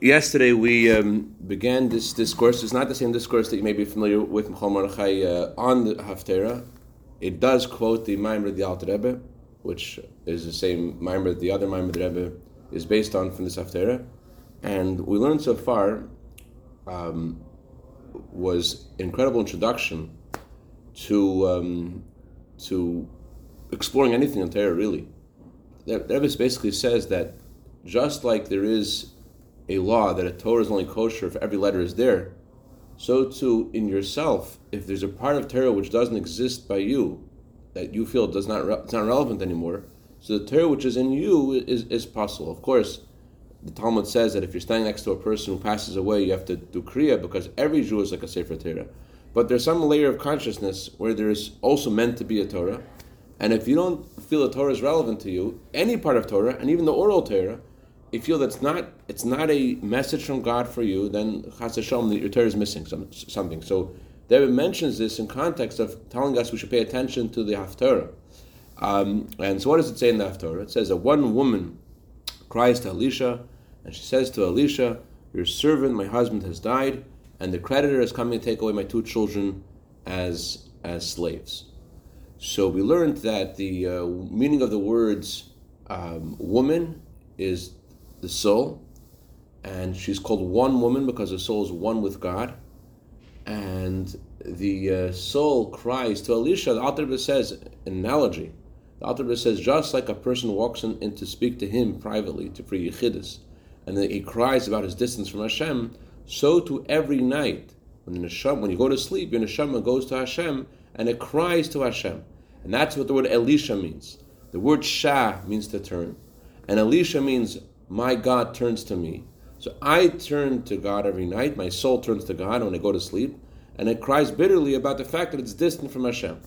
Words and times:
yesterday 0.00 0.52
we 0.52 0.90
um, 0.90 1.34
began 1.46 1.88
this 1.88 2.12
discourse. 2.12 2.62
It's 2.62 2.72
not 2.72 2.88
the 2.88 2.94
same 2.94 3.12
discourse 3.12 3.50
that 3.50 3.56
you 3.56 3.62
may 3.62 3.72
be 3.72 3.84
familiar 3.84 4.20
with 4.20 4.48
Michal 4.48 4.70
Mordechai 4.70 5.22
uh, 5.22 5.52
on 5.58 5.84
the 5.84 5.94
Haftarah. 5.96 6.66
It 7.20 7.38
does 7.38 7.66
quote 7.66 8.06
the 8.06 8.16
Maimer 8.16 8.54
the 8.54 8.62
Alter 8.62 8.86
Rebbe, 8.86 9.20
which 9.62 10.00
is 10.26 10.46
the 10.46 10.52
same 10.52 10.94
Maimer 10.94 11.38
the 11.38 11.50
other 11.50 11.66
Maimer 11.66 11.94
Rebbe 11.94 12.32
is 12.72 12.86
based 12.86 13.14
on 13.14 13.30
from 13.30 13.44
this 13.44 13.56
Haftarah. 13.56 14.04
And 14.62 15.00
we 15.06 15.18
learned 15.18 15.42
so 15.42 15.54
far 15.54 16.04
um, 16.86 17.40
was 18.12 18.86
incredible 18.98 19.40
introduction 19.40 20.16
to 20.94 21.48
um, 21.48 22.04
to 22.58 23.08
exploring 23.72 24.12
anything 24.12 24.42
in 24.42 24.50
Torah, 24.50 24.74
really. 24.74 25.08
The 25.86 25.98
Rebbe 26.00 26.28
basically 26.36 26.72
says 26.72 27.06
that 27.08 27.34
just 27.84 28.24
like 28.24 28.48
there 28.48 28.64
is 28.64 29.12
a 29.70 29.78
law 29.78 30.12
that 30.12 30.26
a 30.26 30.32
Torah 30.32 30.62
is 30.62 30.70
only 30.70 30.84
kosher 30.84 31.26
if 31.26 31.36
every 31.36 31.56
letter 31.56 31.80
is 31.80 31.94
there, 31.94 32.32
so 32.96 33.30
too 33.30 33.70
in 33.72 33.88
yourself, 33.88 34.58
if 34.72 34.86
there's 34.86 35.02
a 35.02 35.08
part 35.08 35.36
of 35.36 35.48
Torah 35.48 35.72
which 35.72 35.90
doesn't 35.90 36.16
exist 36.16 36.68
by 36.68 36.76
you, 36.76 37.26
that 37.72 37.94
you 37.94 38.04
feel 38.04 38.26
does 38.26 38.46
not 38.46 38.66
it's 38.66 38.92
not 38.92 39.06
relevant 39.06 39.40
anymore, 39.40 39.84
so 40.18 40.38
the 40.38 40.44
Torah 40.44 40.68
which 40.68 40.84
is 40.84 40.96
in 40.96 41.12
you 41.12 41.52
is, 41.52 41.84
is 41.84 42.04
possible. 42.04 42.50
Of 42.50 42.60
course, 42.60 43.00
the 43.62 43.70
Talmud 43.70 44.06
says 44.06 44.34
that 44.34 44.44
if 44.44 44.52
you're 44.52 44.60
standing 44.60 44.86
next 44.86 45.02
to 45.02 45.12
a 45.12 45.16
person 45.16 45.54
who 45.54 45.62
passes 45.62 45.96
away, 45.96 46.24
you 46.24 46.32
have 46.32 46.44
to 46.46 46.56
do 46.56 46.82
kriya 46.82 47.20
because 47.20 47.48
every 47.56 47.82
Jew 47.82 48.00
is 48.00 48.10
like 48.10 48.22
a 48.22 48.28
Sefer 48.28 48.56
Torah. 48.56 48.86
But 49.32 49.48
there's 49.48 49.64
some 49.64 49.82
layer 49.82 50.08
of 50.08 50.18
consciousness 50.18 50.90
where 50.98 51.14
there's 51.14 51.52
also 51.62 51.88
meant 51.88 52.18
to 52.18 52.24
be 52.24 52.40
a 52.40 52.46
Torah. 52.46 52.82
And 53.38 53.52
if 53.52 53.68
you 53.68 53.76
don't 53.76 54.04
feel 54.22 54.40
the 54.46 54.52
Torah 54.52 54.72
is 54.72 54.82
relevant 54.82 55.20
to 55.20 55.30
you, 55.30 55.60
any 55.72 55.96
part 55.96 56.16
of 56.16 56.26
Torah, 56.26 56.56
and 56.56 56.68
even 56.68 56.84
the 56.84 56.92
oral 56.92 57.22
Torah, 57.22 57.60
you 58.12 58.20
feel 58.20 58.38
that's 58.38 58.60
not 58.60 58.90
it's 59.08 59.24
not 59.24 59.50
a 59.50 59.74
message 59.76 60.24
from 60.24 60.42
God 60.42 60.68
for 60.68 60.82
you, 60.82 61.08
then 61.08 61.52
Chas 61.58 61.76
Hashem, 61.76 62.12
your 62.12 62.28
Torah 62.28 62.46
is 62.46 62.56
missing 62.56 62.86
some, 62.86 63.12
something. 63.12 63.62
So 63.62 63.94
David 64.28 64.50
mentions 64.50 64.98
this 64.98 65.18
in 65.18 65.26
context 65.26 65.80
of 65.80 66.08
telling 66.08 66.38
us 66.38 66.52
we 66.52 66.58
should 66.58 66.70
pay 66.70 66.80
attention 66.80 67.28
to 67.30 67.44
the 67.44 67.54
Haftarah. 67.54 68.10
Um, 68.78 69.28
and 69.38 69.60
so 69.60 69.70
what 69.70 69.76
does 69.76 69.90
it 69.90 69.98
say 69.98 70.08
in 70.08 70.18
the 70.18 70.24
Haftarah? 70.24 70.62
It 70.62 70.70
says 70.70 70.88
that 70.88 70.96
one 70.96 71.34
woman 71.34 71.78
cries 72.48 72.80
to 72.80 72.88
Elisha, 72.88 73.40
and 73.84 73.94
she 73.94 74.02
says 74.02 74.30
to 74.32 74.44
Elisha, 74.44 75.00
Your 75.32 75.46
servant, 75.46 75.94
my 75.94 76.06
husband, 76.06 76.42
has 76.44 76.60
died, 76.60 77.04
and 77.38 77.52
the 77.52 77.58
creditor 77.58 78.00
is 78.00 78.12
coming 78.12 78.38
to 78.38 78.44
take 78.44 78.62
away 78.62 78.72
my 78.72 78.84
two 78.84 79.02
children 79.02 79.64
as, 80.06 80.68
as 80.84 81.08
slaves. 81.08 81.66
So 82.38 82.68
we 82.68 82.82
learned 82.82 83.18
that 83.18 83.56
the 83.56 83.86
uh, 83.86 84.06
meaning 84.06 84.62
of 84.62 84.70
the 84.70 84.78
words 84.78 85.50
um, 85.88 86.36
woman 86.38 87.02
is 87.36 87.72
the 88.20 88.28
soul, 88.28 88.82
and 89.64 89.96
she's 89.96 90.18
called 90.18 90.42
one 90.42 90.80
woman 90.80 91.06
because 91.06 91.30
the 91.30 91.38
soul 91.38 91.64
is 91.64 91.72
one 91.72 92.02
with 92.02 92.20
God. 92.20 92.54
And 93.46 94.18
the 94.44 94.94
uh, 94.94 95.12
soul 95.12 95.70
cries 95.70 96.20
to 96.22 96.32
Elisha. 96.32 96.74
The 96.74 96.80
Alter 96.80 97.18
says, 97.18 97.52
an 97.52 97.70
analogy. 97.86 98.52
The 99.00 99.06
Alter 99.06 99.34
says, 99.36 99.60
just 99.60 99.94
like 99.94 100.08
a 100.08 100.14
person 100.14 100.52
walks 100.52 100.82
in, 100.82 100.98
in, 100.98 101.14
to 101.16 101.26
speak 101.26 101.58
to 101.58 101.68
him 101.68 101.98
privately, 101.98 102.48
to 102.50 102.62
free 102.62 102.88
Yechidus, 102.90 103.38
and 103.86 103.96
then 103.96 104.10
he 104.10 104.20
cries 104.20 104.68
about 104.68 104.84
his 104.84 104.94
distance 104.94 105.28
from 105.28 105.40
Hashem, 105.40 105.94
so 106.26 106.60
to 106.60 106.84
every 106.88 107.20
night, 107.20 107.74
when, 108.04 108.22
neshama, 108.22 108.60
when 108.60 108.70
you 108.70 108.76
go 108.76 108.88
to 108.88 108.98
sleep, 108.98 109.32
your 109.32 109.40
neshama 109.40 109.82
goes 109.82 110.06
to 110.06 110.16
Hashem, 110.16 110.66
and 110.94 111.08
it 111.08 111.18
cries 111.18 111.68
to 111.70 111.80
Hashem. 111.80 112.22
And 112.62 112.74
that's 112.74 112.96
what 112.96 113.08
the 113.08 113.14
word 113.14 113.26
Elisha 113.26 113.74
means. 113.74 114.18
The 114.52 114.60
word 114.60 114.84
Shah 114.84 115.40
means 115.46 115.66
to 115.68 115.80
turn. 115.80 116.16
And 116.68 116.78
Elisha 116.78 117.20
means 117.20 117.58
my 117.90 118.14
God 118.14 118.54
turns 118.54 118.84
to 118.84 118.96
me. 118.96 119.24
So 119.58 119.74
I 119.82 120.08
turn 120.08 120.62
to 120.62 120.76
God 120.78 121.04
every 121.04 121.26
night. 121.26 121.58
My 121.58 121.68
soul 121.68 122.00
turns 122.00 122.24
to 122.24 122.34
God 122.34 122.62
when 122.62 122.74
I 122.74 122.78
go 122.78 122.92
to 122.92 123.00
sleep, 123.00 123.38
and 123.76 123.88
it 123.88 124.00
cries 124.00 124.30
bitterly 124.30 124.74
about 124.74 124.96
the 124.96 125.04
fact 125.04 125.32
that 125.32 125.40
it's 125.40 125.52
distant 125.52 125.90
from 125.90 126.04
Hashem. 126.04 126.40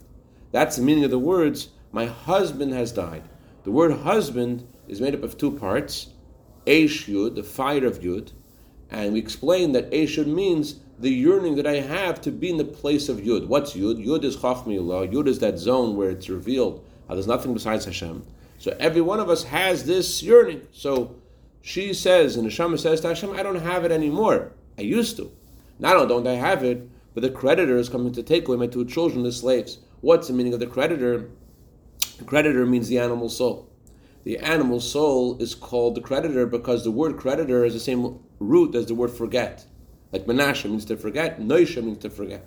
That's 0.51 0.77
the 0.77 0.81
meaning 0.81 1.03
of 1.03 1.11
the 1.11 1.19
words, 1.19 1.69
my 1.91 2.05
husband 2.05 2.73
has 2.73 2.91
died. 2.91 3.23
The 3.65 3.71
word 3.71 3.91
husband 3.91 4.67
is 4.87 4.99
made 4.99 5.13
up 5.13 5.21
of 5.21 5.37
two 5.37 5.51
parts, 5.51 6.07
Eish 6.65 7.05
Yud, 7.05 7.35
the 7.35 7.43
fire 7.43 7.85
of 7.85 7.99
Yud, 7.99 8.31
and 8.89 9.13
we 9.13 9.19
explain 9.19 9.73
that 9.73 9.91
Eish 9.91 10.17
Yud 10.17 10.27
means 10.27 10.79
the 10.97 11.11
yearning 11.11 11.55
that 11.57 11.67
I 11.67 11.75
have 11.75 12.21
to 12.21 12.31
be 12.31 12.49
in 12.49 12.57
the 12.57 12.65
place 12.65 13.09
of 13.09 13.17
Yud. 13.17 13.47
What's 13.47 13.75
Yud? 13.75 14.03
Yud 14.03 14.23
is 14.23 14.37
Chachmillah. 14.37 15.11
Yud 15.11 15.27
is 15.27 15.39
that 15.39 15.59
zone 15.59 15.95
where 15.95 16.09
it's 16.09 16.29
revealed 16.29 16.83
there's 17.09 17.27
nothing 17.27 17.53
besides 17.53 17.85
Hashem. 17.85 18.25
So 18.59 18.75
every 18.79 19.01
one 19.01 19.19
of 19.19 19.29
us 19.29 19.43
has 19.43 19.85
this 19.85 20.23
yearning. 20.23 20.67
So 20.71 21.15
she 21.65 21.93
says, 21.93 22.35
and 22.35 22.45
the 22.45 22.49
Neshama 22.49 22.77
says 22.77 22.99
to 22.99 23.07
Hashem, 23.07 23.31
I 23.31 23.41
don't 23.41 23.55
have 23.55 23.85
it 23.85 23.91
anymore. 23.91 24.51
I 24.77 24.81
used 24.81 25.15
to. 25.15 25.31
Not 25.79 25.95
only 25.95 26.09
don't 26.09 26.27
I 26.27 26.33
have 26.33 26.61
it, 26.61 26.89
but 27.13 27.23
the 27.23 27.29
creditor 27.29 27.77
is 27.77 27.87
coming 27.87 28.11
to 28.11 28.21
take 28.21 28.49
away 28.49 28.57
my 28.57 28.67
two 28.67 28.83
children 28.83 29.25
as 29.25 29.37
slaves. 29.37 29.79
What's 30.01 30.27
the 30.27 30.33
meaning 30.33 30.53
of 30.53 30.59
the 30.59 30.67
creditor? 30.67 31.29
The 32.17 32.25
creditor 32.25 32.65
means 32.65 32.89
the 32.89 32.99
animal 32.99 33.29
soul. 33.29 33.71
The 34.25 34.39
animal 34.39 34.81
soul 34.81 35.37
is 35.41 35.55
called 35.55 35.95
the 35.95 36.01
creditor 36.01 36.45
because 36.45 36.83
the 36.83 36.91
word 36.91 37.15
creditor 37.15 37.63
has 37.63 37.73
the 37.73 37.79
same 37.79 38.19
root 38.39 38.75
as 38.75 38.87
the 38.87 38.95
word 38.95 39.11
forget. 39.11 39.65
Like 40.11 40.25
Menashe 40.25 40.69
means 40.69 40.83
to 40.85 40.97
forget, 40.97 41.39
Noisha 41.39 41.81
means 41.81 41.99
to 41.99 42.09
forget. 42.09 42.45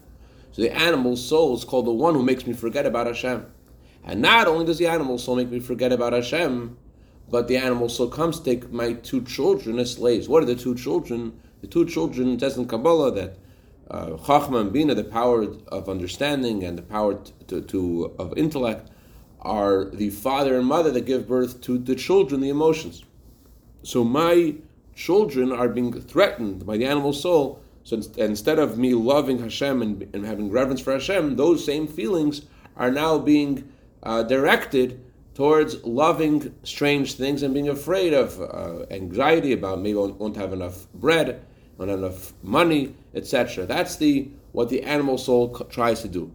So 0.53 0.61
the 0.61 0.77
animal 0.77 1.17
soul 1.17 1.57
is 1.57 1.65
called 1.65 1.87
the 1.87 1.91
one 1.91 2.13
who 2.13 2.23
makes 2.23 2.47
me 2.47 2.53
forget 2.53 2.85
about 2.85 3.07
Hashem. 3.07 3.47
And 4.05 4.21
not 4.21 4.47
only 4.47 4.67
does 4.67 4.77
the 4.77 4.89
animal 4.89 5.17
soul 5.17 5.37
make 5.37 5.51
me 5.51 5.61
forget 5.61 5.91
about 5.91 6.13
Hashem, 6.13 6.77
but 7.29 7.49
the 7.49 7.57
animal 7.57 7.89
soul 7.89 8.09
comes 8.09 8.39
to 8.39 8.45
take 8.45 8.71
my 8.71 8.93
two 8.93 9.23
children 9.23 9.79
as 9.79 9.95
slaves. 9.95 10.29
What 10.29 10.43
are 10.43 10.47
the 10.47 10.55
two 10.55 10.75
children? 10.75 11.39
The 11.61 11.67
two 11.67 11.87
children, 11.87 12.35
it 12.35 12.41
says 12.41 12.57
in 12.57 12.67
Kabbalah 12.67 13.13
that 13.13 13.39
uh, 13.91 14.07
Chachma 14.17 14.61
and 14.61 14.73
Bina, 14.73 14.95
the 14.95 15.05
power 15.05 15.47
of 15.69 15.89
understanding 15.89 16.63
and 16.65 16.79
the 16.79 16.83
power 16.83 17.19
to, 17.49 17.61
to, 17.61 18.15
of 18.19 18.37
intellect, 18.37 18.91
are 19.41 19.91
the 19.91 20.11
father 20.11 20.57
and 20.57 20.67
mother 20.67 20.91
that 20.91 21.07
give 21.07 21.29
birth 21.29 21.61
to 21.63 21.79
the 21.79 21.95
children, 21.95 22.41
the 22.41 22.49
emotions. 22.49 23.05
So 23.83 24.03
my 24.03 24.57
children 24.95 25.53
are 25.53 25.69
being 25.69 25.93
threatened 26.01 26.67
by 26.67 26.77
the 26.79 26.87
animal 26.87 27.13
soul. 27.13 27.63
So 27.85 28.03
instead 28.17 28.59
of 28.59 28.79
me 28.79 28.95
loving 28.95 29.39
Hashem 29.39 29.83
and, 29.83 30.11
and 30.13 30.27
having 30.27 30.51
reverence 30.51 30.81
for 30.81 30.93
Hashem, 30.93 31.37
those 31.37 31.65
same 31.65 31.87
feelings 31.87 32.43
are 32.77 32.91
now 32.91 33.19
being 33.19 33.71
uh, 34.03 34.25
directed 34.25 35.01
towards 35.37 35.85
loving 35.85 36.55
strange 36.63 37.13
things 37.13 37.43
and 37.43 37.53
being 37.53 37.69
afraid 37.69 38.15
of 38.15 38.41
uh, 38.41 38.87
anxiety 38.91 39.53
about 39.53 39.79
maybe 39.79 39.93
won't, 39.95 40.19
won't 40.19 40.35
have 40.35 40.55
enough 40.55 40.91
bread, 40.95 41.45
not 41.79 41.91
enough 41.91 42.33
money, 42.43 42.95
etc. 43.15 43.67
That's 43.67 43.97
the 43.97 44.31
what 44.53 44.71
the 44.71 44.83
animal 44.83 45.19
soul 45.19 45.55
tries 45.69 46.01
to 46.01 46.09
do. 46.09 46.33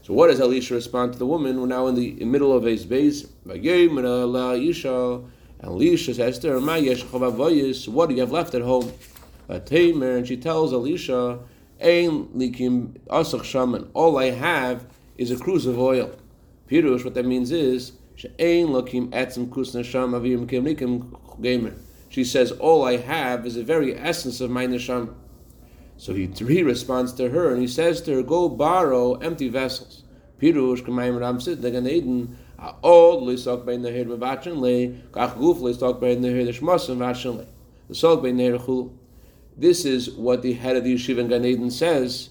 So 0.00 0.14
what 0.14 0.28
does 0.28 0.40
Elisha 0.40 0.72
respond 0.72 1.12
to 1.12 1.18
the 1.18 1.26
woman? 1.26 1.60
We're 1.60 1.66
now 1.66 1.88
in 1.88 1.94
the 1.94 2.24
middle 2.24 2.56
of 2.56 2.62
his 2.62 2.86
base. 2.86 3.26
And 3.44 3.66
Elisha 5.62 6.14
says 6.14 6.38
to 6.38 6.48
her, 6.48 6.58
What 6.58 8.08
do 8.08 8.14
you 8.14 8.20
have 8.22 8.32
left 8.32 8.54
at 8.54 8.62
home? 8.62 8.92
A 9.50 9.60
tamer, 9.60 10.16
and 10.16 10.26
she 10.26 10.38
tells 10.38 10.72
Elisha, 10.72 11.38
all 13.94 14.18
I 14.18 14.30
have 14.30 14.86
is 15.18 15.30
a 15.30 15.36
cruse 15.36 15.66
of 15.66 15.78
oil. 15.78 16.10
Pirush, 16.70 17.04
what 17.04 17.12
that 17.14 17.26
means 17.26 17.52
is, 17.52 17.92
she 22.12 22.24
says, 22.24 22.52
All 22.52 22.84
I 22.84 22.96
have 22.98 23.46
is 23.46 23.54
the 23.54 23.64
very 23.64 23.96
essence 23.98 24.40
of 24.40 24.50
my 24.50 24.66
neshama. 24.66 25.14
So 25.96 26.14
he, 26.14 26.26
he 26.26 26.62
responds 26.62 27.12
to 27.14 27.30
her 27.30 27.52
and 27.52 27.60
he 27.60 27.68
says 27.68 28.00
to 28.02 28.14
her, 28.16 28.22
Go 28.22 28.48
borrow 28.48 29.14
empty 29.14 29.48
vessels. 29.48 30.02
Pirush 30.40 30.82
Kamayim 30.82 31.20
Ram 31.20 31.40
Sid 31.40 31.62
Gan 31.62 31.86
Eden. 31.86 32.36
All 32.82 33.26
Lisok 33.26 33.64
Bein 33.64 33.82
Nehir 33.82 34.06
Vavachin 34.06 34.56
Le, 34.58 34.88
Kach 35.10 35.36
Guf 35.36 35.58
Lisok 35.58 36.00
Bein 36.00 36.20
Nehir 36.20 36.48
Shmosim 36.48 36.98
Vachin 36.98 37.36
Le. 37.38 37.46
The 37.88 37.94
Sok 37.94 38.22
Bein 38.22 38.36
Nehir 38.36 38.58
Chul. 38.60 38.92
This 39.56 39.84
is 39.84 40.10
what 40.10 40.42
the 40.42 40.54
head 40.54 40.76
of 40.76 40.84
the 40.84 40.94
yeshiva 40.94 41.18
in 41.18 41.28
Gan 41.28 41.44
Eden 41.44 41.70
says 41.70 42.30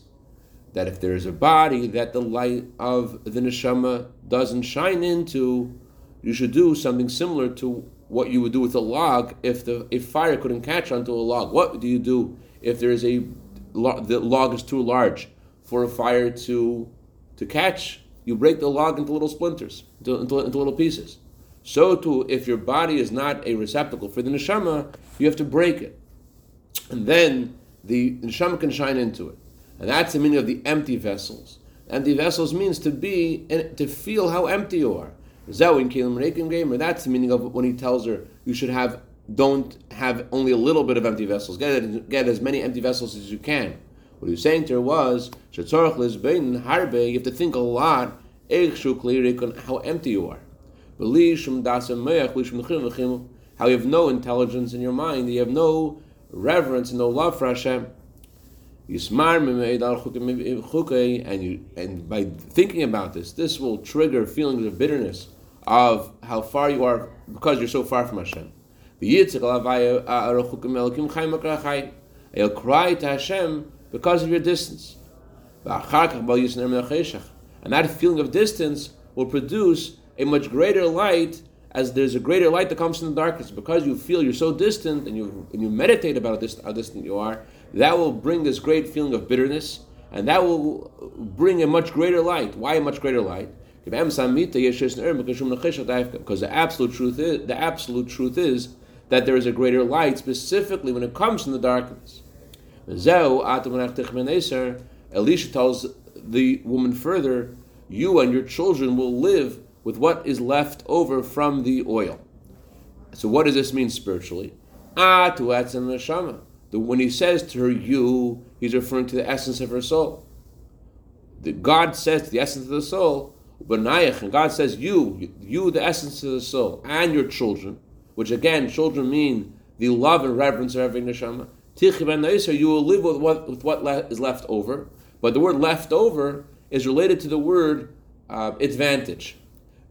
that 0.73 0.88
if 0.88 1.00
there 1.00 1.13
is 1.13 1.25
a 1.25 1.31
body 1.31 1.88
that 1.88 2.13
the 2.13 2.21
light 2.21 2.65
of 2.79 3.23
the 3.23 3.39
neshama 3.39 4.07
doesn't 4.27 4.63
shine 4.63 5.03
into, 5.03 5.79
you 6.21 6.33
should 6.33 6.51
do 6.51 6.75
something 6.75 7.09
similar 7.09 7.50
to 7.50 7.89
what 8.07 8.29
you 8.29 8.41
would 8.41 8.51
do 8.51 8.59
with 8.59 8.75
a 8.75 8.79
log 8.79 9.35
if 9.41 9.65
the 9.65 9.88
if 9.89 10.06
fire 10.06 10.38
couldn't 10.38 10.62
catch 10.62 10.91
onto 10.91 11.13
a 11.13 11.15
log. 11.15 11.53
What 11.53 11.79
do 11.79 11.88
you 11.88 12.00
do 12.00 12.38
if 12.62 12.79
there 12.79 12.91
is 12.91 13.03
a 13.03 13.23
the 13.73 14.19
log 14.19 14.53
is 14.53 14.63
too 14.63 14.81
large 14.81 15.29
for 15.63 15.83
a 15.83 15.88
fire 15.88 16.29
to 16.29 16.89
to 17.38 17.45
catch? 17.45 18.01
You 18.25 18.35
break 18.35 18.59
the 18.59 18.69
log 18.69 19.00
into 19.00 19.12
little 19.12 19.27
splinters, 19.27 19.83
into, 20.00 20.21
into, 20.21 20.39
into 20.39 20.57
little 20.57 20.73
pieces. 20.73 21.18
So 21.63 21.95
too, 21.95 22.25
if 22.29 22.47
your 22.47 22.57
body 22.57 23.00
is 23.00 23.12
not 23.12 23.47
a 23.47 23.56
receptacle 23.56 24.09
for 24.09 24.21
the 24.21 24.29
neshama, 24.29 24.94
you 25.17 25.25
have 25.25 25.35
to 25.38 25.44
break 25.44 25.81
it, 25.81 26.00
and 26.89 27.07
then 27.07 27.57
the 27.83 28.17
neshama 28.17 28.59
can 28.59 28.69
shine 28.69 28.97
into 28.97 29.29
it. 29.29 29.38
And 29.79 29.89
that's 29.89 30.13
the 30.13 30.19
meaning 30.19 30.38
of 30.38 30.45
the 30.45 30.62
empty 30.65 30.97
vessels. 30.97 31.57
Empty 31.89 32.15
vessels 32.15 32.53
means 32.53 32.77
to 32.79 32.91
be 32.91 33.45
to 33.75 33.88
feel 33.88 34.29
how 34.29 34.45
empty 34.45 34.77
you 34.79 34.97
are. 34.97 35.13
That's 36.77 37.03
the 37.03 37.09
meaning 37.09 37.31
of 37.31 37.53
when 37.53 37.65
he 37.65 37.74
tells 37.74 38.06
her 38.06 38.25
you 38.45 38.53
should 38.53 38.69
have 38.69 39.01
don't 39.36 39.77
have 39.92 40.27
only 40.31 40.51
a 40.51 40.57
little 40.57 40.83
bit 40.83 40.98
of 40.98 41.06
empty 41.06 41.25
vessels. 41.25 41.57
Get, 41.57 42.09
get 42.09 42.27
as 42.27 42.42
many 42.42 42.62
empty 42.62 42.81
vessels 42.81 43.15
as 43.15 43.31
you 43.31 43.38
can. 43.38 43.77
What 44.19 44.27
he 44.27 44.31
was 44.31 44.42
saying 44.42 44.65
to 44.65 44.74
her 44.74 44.81
was, 44.81 45.31
you 45.56 45.63
have 45.63 47.24
to 47.24 47.31
think 47.31 47.56
a 47.56 47.59
lot 47.59 48.21
how 48.50 49.77
empty 49.77 50.09
you 50.12 50.30
are. 50.30 50.39
How 53.57 53.68
you 53.68 53.77
have 53.77 53.86
no 53.86 54.09
intelligence 54.09 54.74
in 54.74 54.81
your 54.81 54.92
mind, 54.92 55.33
you 55.33 55.39
have 55.39 55.50
no 55.50 56.01
reverence 56.31 56.92
no 56.92 57.09
love 57.09 57.39
for 57.39 57.48
Hashem. 57.48 57.88
And 58.88 59.00
you 61.44 61.65
and 61.77 62.09
by 62.09 62.25
thinking 62.25 62.83
about 62.83 63.13
this, 63.13 63.31
this 63.31 63.59
will 63.59 63.77
trigger 63.77 64.25
feelings 64.25 64.65
of 64.65 64.77
bitterness 64.77 65.30
of 65.71 66.12
how 66.21 66.41
far 66.41 66.69
you 66.69 66.83
are 66.83 67.09
because 67.31 67.59
you're 67.59 67.68
so 67.69 67.81
far 67.81 68.06
from 68.06 68.18
Hashem. 68.18 68.51
You'll 72.35 72.50
cry 72.50 72.94
to 72.94 73.07
Hashem 73.07 73.71
because 73.89 74.21
of 74.21 74.29
your 74.29 74.41
distance. 74.41 74.97
And 77.63 77.73
that 77.73 77.89
feeling 77.89 78.19
of 78.19 78.31
distance 78.31 78.89
will 79.15 79.27
produce 79.27 79.95
a 80.18 80.25
much 80.25 80.50
greater 80.50 80.85
light 80.85 81.41
as 81.71 81.94
there's 81.94 82.15
a 82.15 82.19
greater 82.19 82.50
light 82.50 82.67
that 82.67 82.77
comes 82.77 83.00
from 83.00 83.12
the 83.12 83.15
darkness. 83.15 83.50
Because 83.50 83.88
you 83.88 83.97
feel 83.97 84.21
you're 84.21 84.33
so 84.33 84.53
distant 84.53 85.07
and 85.07 85.15
you, 85.15 85.47
and 85.53 85.62
you 85.62 85.69
meditate 85.69 86.17
about 86.17 86.44
how 86.65 86.74
distant 86.74 87.06
you 87.06 87.17
are, 87.17 87.45
that 87.75 87.97
will 87.97 88.12
bring 88.12 88.44
this 88.44 88.59
great 88.59 88.89
feeling 88.89 89.13
of 89.13 89.29
bitterness 89.29 89.79
and 90.12 90.27
that 90.27 90.44
will 90.44 90.91
bring 91.17 91.63
a 91.63 91.67
much 91.67 91.94
greater 91.94 92.21
light. 92.21 92.57
Why 92.57 92.75
a 92.75 92.81
much 92.81 93.00
greater 93.00 93.21
light? 93.21 93.47
Because 93.83 94.17
the 94.17 94.23
absolute 96.49 96.93
truth 96.93 97.19
is 97.19 97.47
the 97.47 97.57
absolute 97.57 98.07
truth 98.07 98.37
is 98.37 98.69
that 99.09 99.25
there 99.25 99.35
is 99.35 99.45
a 99.45 99.51
greater 99.51 99.83
light, 99.83 100.17
specifically 100.17 100.91
when 100.91 101.03
it 101.03 101.13
comes 101.13 101.43
from 101.43 101.53
the 101.53 101.59
darkness. 101.59 102.21
Elisha 105.13 105.51
tells 105.51 105.85
the 106.15 106.61
woman 106.63 106.93
further, 106.93 107.55
you 107.89 108.19
and 108.19 108.31
your 108.31 108.43
children 108.43 108.95
will 108.95 109.19
live 109.19 109.59
with 109.83 109.97
what 109.97 110.25
is 110.25 110.39
left 110.39 110.83
over 110.85 111.23
from 111.23 111.63
the 111.63 111.83
oil. 111.87 112.19
So 113.13 113.27
what 113.27 113.45
does 113.45 113.55
this 113.55 113.73
mean 113.73 113.89
spiritually? 113.89 114.53
Ah, 114.95 115.31
to 115.31 115.43
neshama. 115.43 116.39
When 116.71 116.99
he 116.99 117.09
says 117.09 117.43
to 117.51 117.59
her, 117.59 117.69
you, 117.69 118.45
he's 118.59 118.73
referring 118.73 119.07
to 119.07 119.15
the 119.15 119.29
essence 119.29 119.59
of 119.59 119.69
her 119.71 119.81
soul. 119.81 120.25
The 121.41 121.51
God 121.51 121.95
says 121.95 122.23
to 122.23 122.29
the 122.29 122.39
essence 122.39 122.65
of 122.65 122.71
the 122.71 122.81
soul, 122.81 123.30
and 123.69 124.31
God 124.31 124.51
says, 124.51 124.77
you, 124.77 125.33
you, 125.39 125.71
the 125.71 125.83
essence 125.83 126.23
of 126.23 126.31
the 126.31 126.41
soul, 126.41 126.81
and 126.85 127.13
your 127.13 127.27
children, 127.27 127.79
which 128.15 128.31
again, 128.31 128.69
children 128.69 129.09
mean 129.09 129.57
the 129.77 129.89
love 129.89 130.23
and 130.23 130.37
reverence 130.37 130.75
of 130.75 130.81
every 130.81 131.01
neshama. 131.01 131.47
You 131.79 132.67
will 132.67 132.85
live 132.85 133.03
with 133.03 133.17
what, 133.17 133.49
with 133.49 133.63
what 133.63 134.11
is 134.11 134.19
left 134.19 134.45
over. 134.47 134.87
But 135.21 135.33
the 135.33 135.39
word 135.39 135.57
left 135.57 135.91
over 135.91 136.45
is 136.69 136.85
related 136.85 137.19
to 137.21 137.27
the 137.27 137.37
word 137.37 137.93
uh, 138.29 138.53
advantage. 138.59 139.37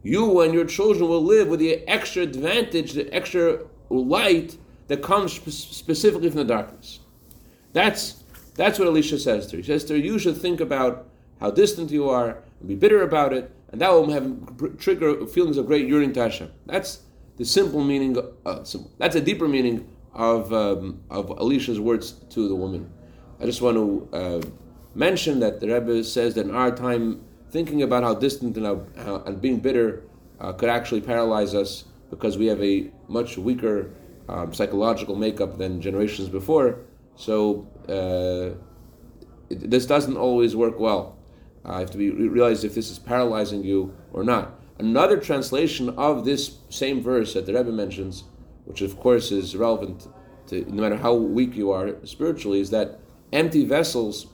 You 0.03 0.41
and 0.41 0.53
your 0.53 0.65
children 0.65 1.09
will 1.09 1.23
live 1.23 1.47
with 1.47 1.59
the 1.59 1.87
extra 1.87 2.23
advantage, 2.23 2.93
the 2.93 3.13
extra 3.13 3.59
light 3.89 4.57
that 4.87 5.01
comes 5.01 5.33
specifically 5.33 6.29
from 6.29 6.39
the 6.39 6.45
darkness. 6.45 6.99
That's, 7.73 8.23
that's 8.55 8.79
what 8.79 8.87
Elisha 8.87 9.19
says 9.19 9.47
to 9.47 9.57
her. 9.57 9.57
He 9.57 9.63
says 9.63 9.85
to 9.85 9.93
her, 9.93 9.99
You 9.99 10.19
should 10.19 10.37
think 10.37 10.59
about 10.59 11.07
how 11.39 11.51
distant 11.51 11.91
you 11.91 12.09
are 12.09 12.37
and 12.59 12.67
be 12.67 12.75
bitter 12.75 13.01
about 13.01 13.33
it, 13.33 13.51
and 13.71 13.81
that 13.81 13.91
will 13.91 14.11
have 14.11 14.77
trigger 14.77 15.25
feelings 15.27 15.57
of 15.57 15.65
great 15.65 15.87
yearning 15.87 16.13
to 16.13 16.21
Hashem. 16.21 16.51
That's 16.65 17.03
the 17.37 17.45
simple 17.45 17.83
meaning. 17.83 18.17
Uh, 18.45 18.63
that's 18.97 19.15
a 19.15 19.21
deeper 19.21 19.47
meaning 19.47 19.87
of 20.13 20.51
um, 20.53 21.01
of 21.09 21.29
Elisha's 21.29 21.79
words 21.79 22.11
to 22.31 22.47
the 22.47 22.55
woman. 22.55 22.91
I 23.39 23.45
just 23.45 23.61
want 23.61 23.77
to 23.77 24.09
uh, 24.15 24.41
mention 24.93 25.39
that 25.39 25.59
the 25.59 25.67
Rebbe 25.67 26.03
says 26.03 26.35
that 26.35 26.45
in 26.45 26.53
our 26.53 26.75
time, 26.75 27.23
thinking 27.49 27.81
about 27.81 28.03
how 28.03 28.13
distant 28.13 28.55
and, 28.57 28.65
how, 28.65 28.85
how, 28.97 29.15
and 29.25 29.41
being 29.41 29.59
bitter 29.59 30.03
uh, 30.39 30.53
could 30.53 30.69
actually 30.69 31.01
paralyze 31.01 31.55
us 31.55 31.85
because 32.09 32.37
we 32.37 32.47
have 32.47 32.61
a 32.61 32.91
much 33.07 33.37
weaker 33.37 33.91
um, 34.29 34.53
psychological 34.53 35.15
makeup 35.15 35.57
than 35.57 35.81
generations 35.81 36.29
before. 36.29 36.79
So 37.15 37.67
uh, 37.87 38.57
this 39.49 39.85
doesn't 39.85 40.17
always 40.17 40.55
work 40.55 40.79
well. 40.79 41.17
I 41.63 41.79
have 41.79 41.91
to 41.91 41.97
be 41.97 42.09
realize 42.09 42.63
if 42.63 42.75
this 42.75 42.89
is 42.89 42.99
paralyzing 42.99 43.63
you 43.63 43.95
or 44.13 44.23
not. 44.23 44.59
Another 44.79 45.17
translation 45.17 45.89
of 45.89 46.25
this 46.25 46.57
same 46.69 47.01
verse 47.03 47.33
that 47.33 47.45
the 47.45 47.53
Rebbe 47.53 47.71
mentions, 47.71 48.23
which 48.65 48.81
of 48.81 48.99
course 48.99 49.31
is 49.31 49.55
relevant 49.55 50.07
to 50.47 50.65
no 50.73 50.81
matter 50.81 50.97
how 50.97 51.13
weak 51.13 51.55
you 51.55 51.71
are 51.71 51.95
spiritually, 52.03 52.59
is 52.59 52.71
that 52.71 52.99
empty 53.31 53.63
vessels 53.65 54.27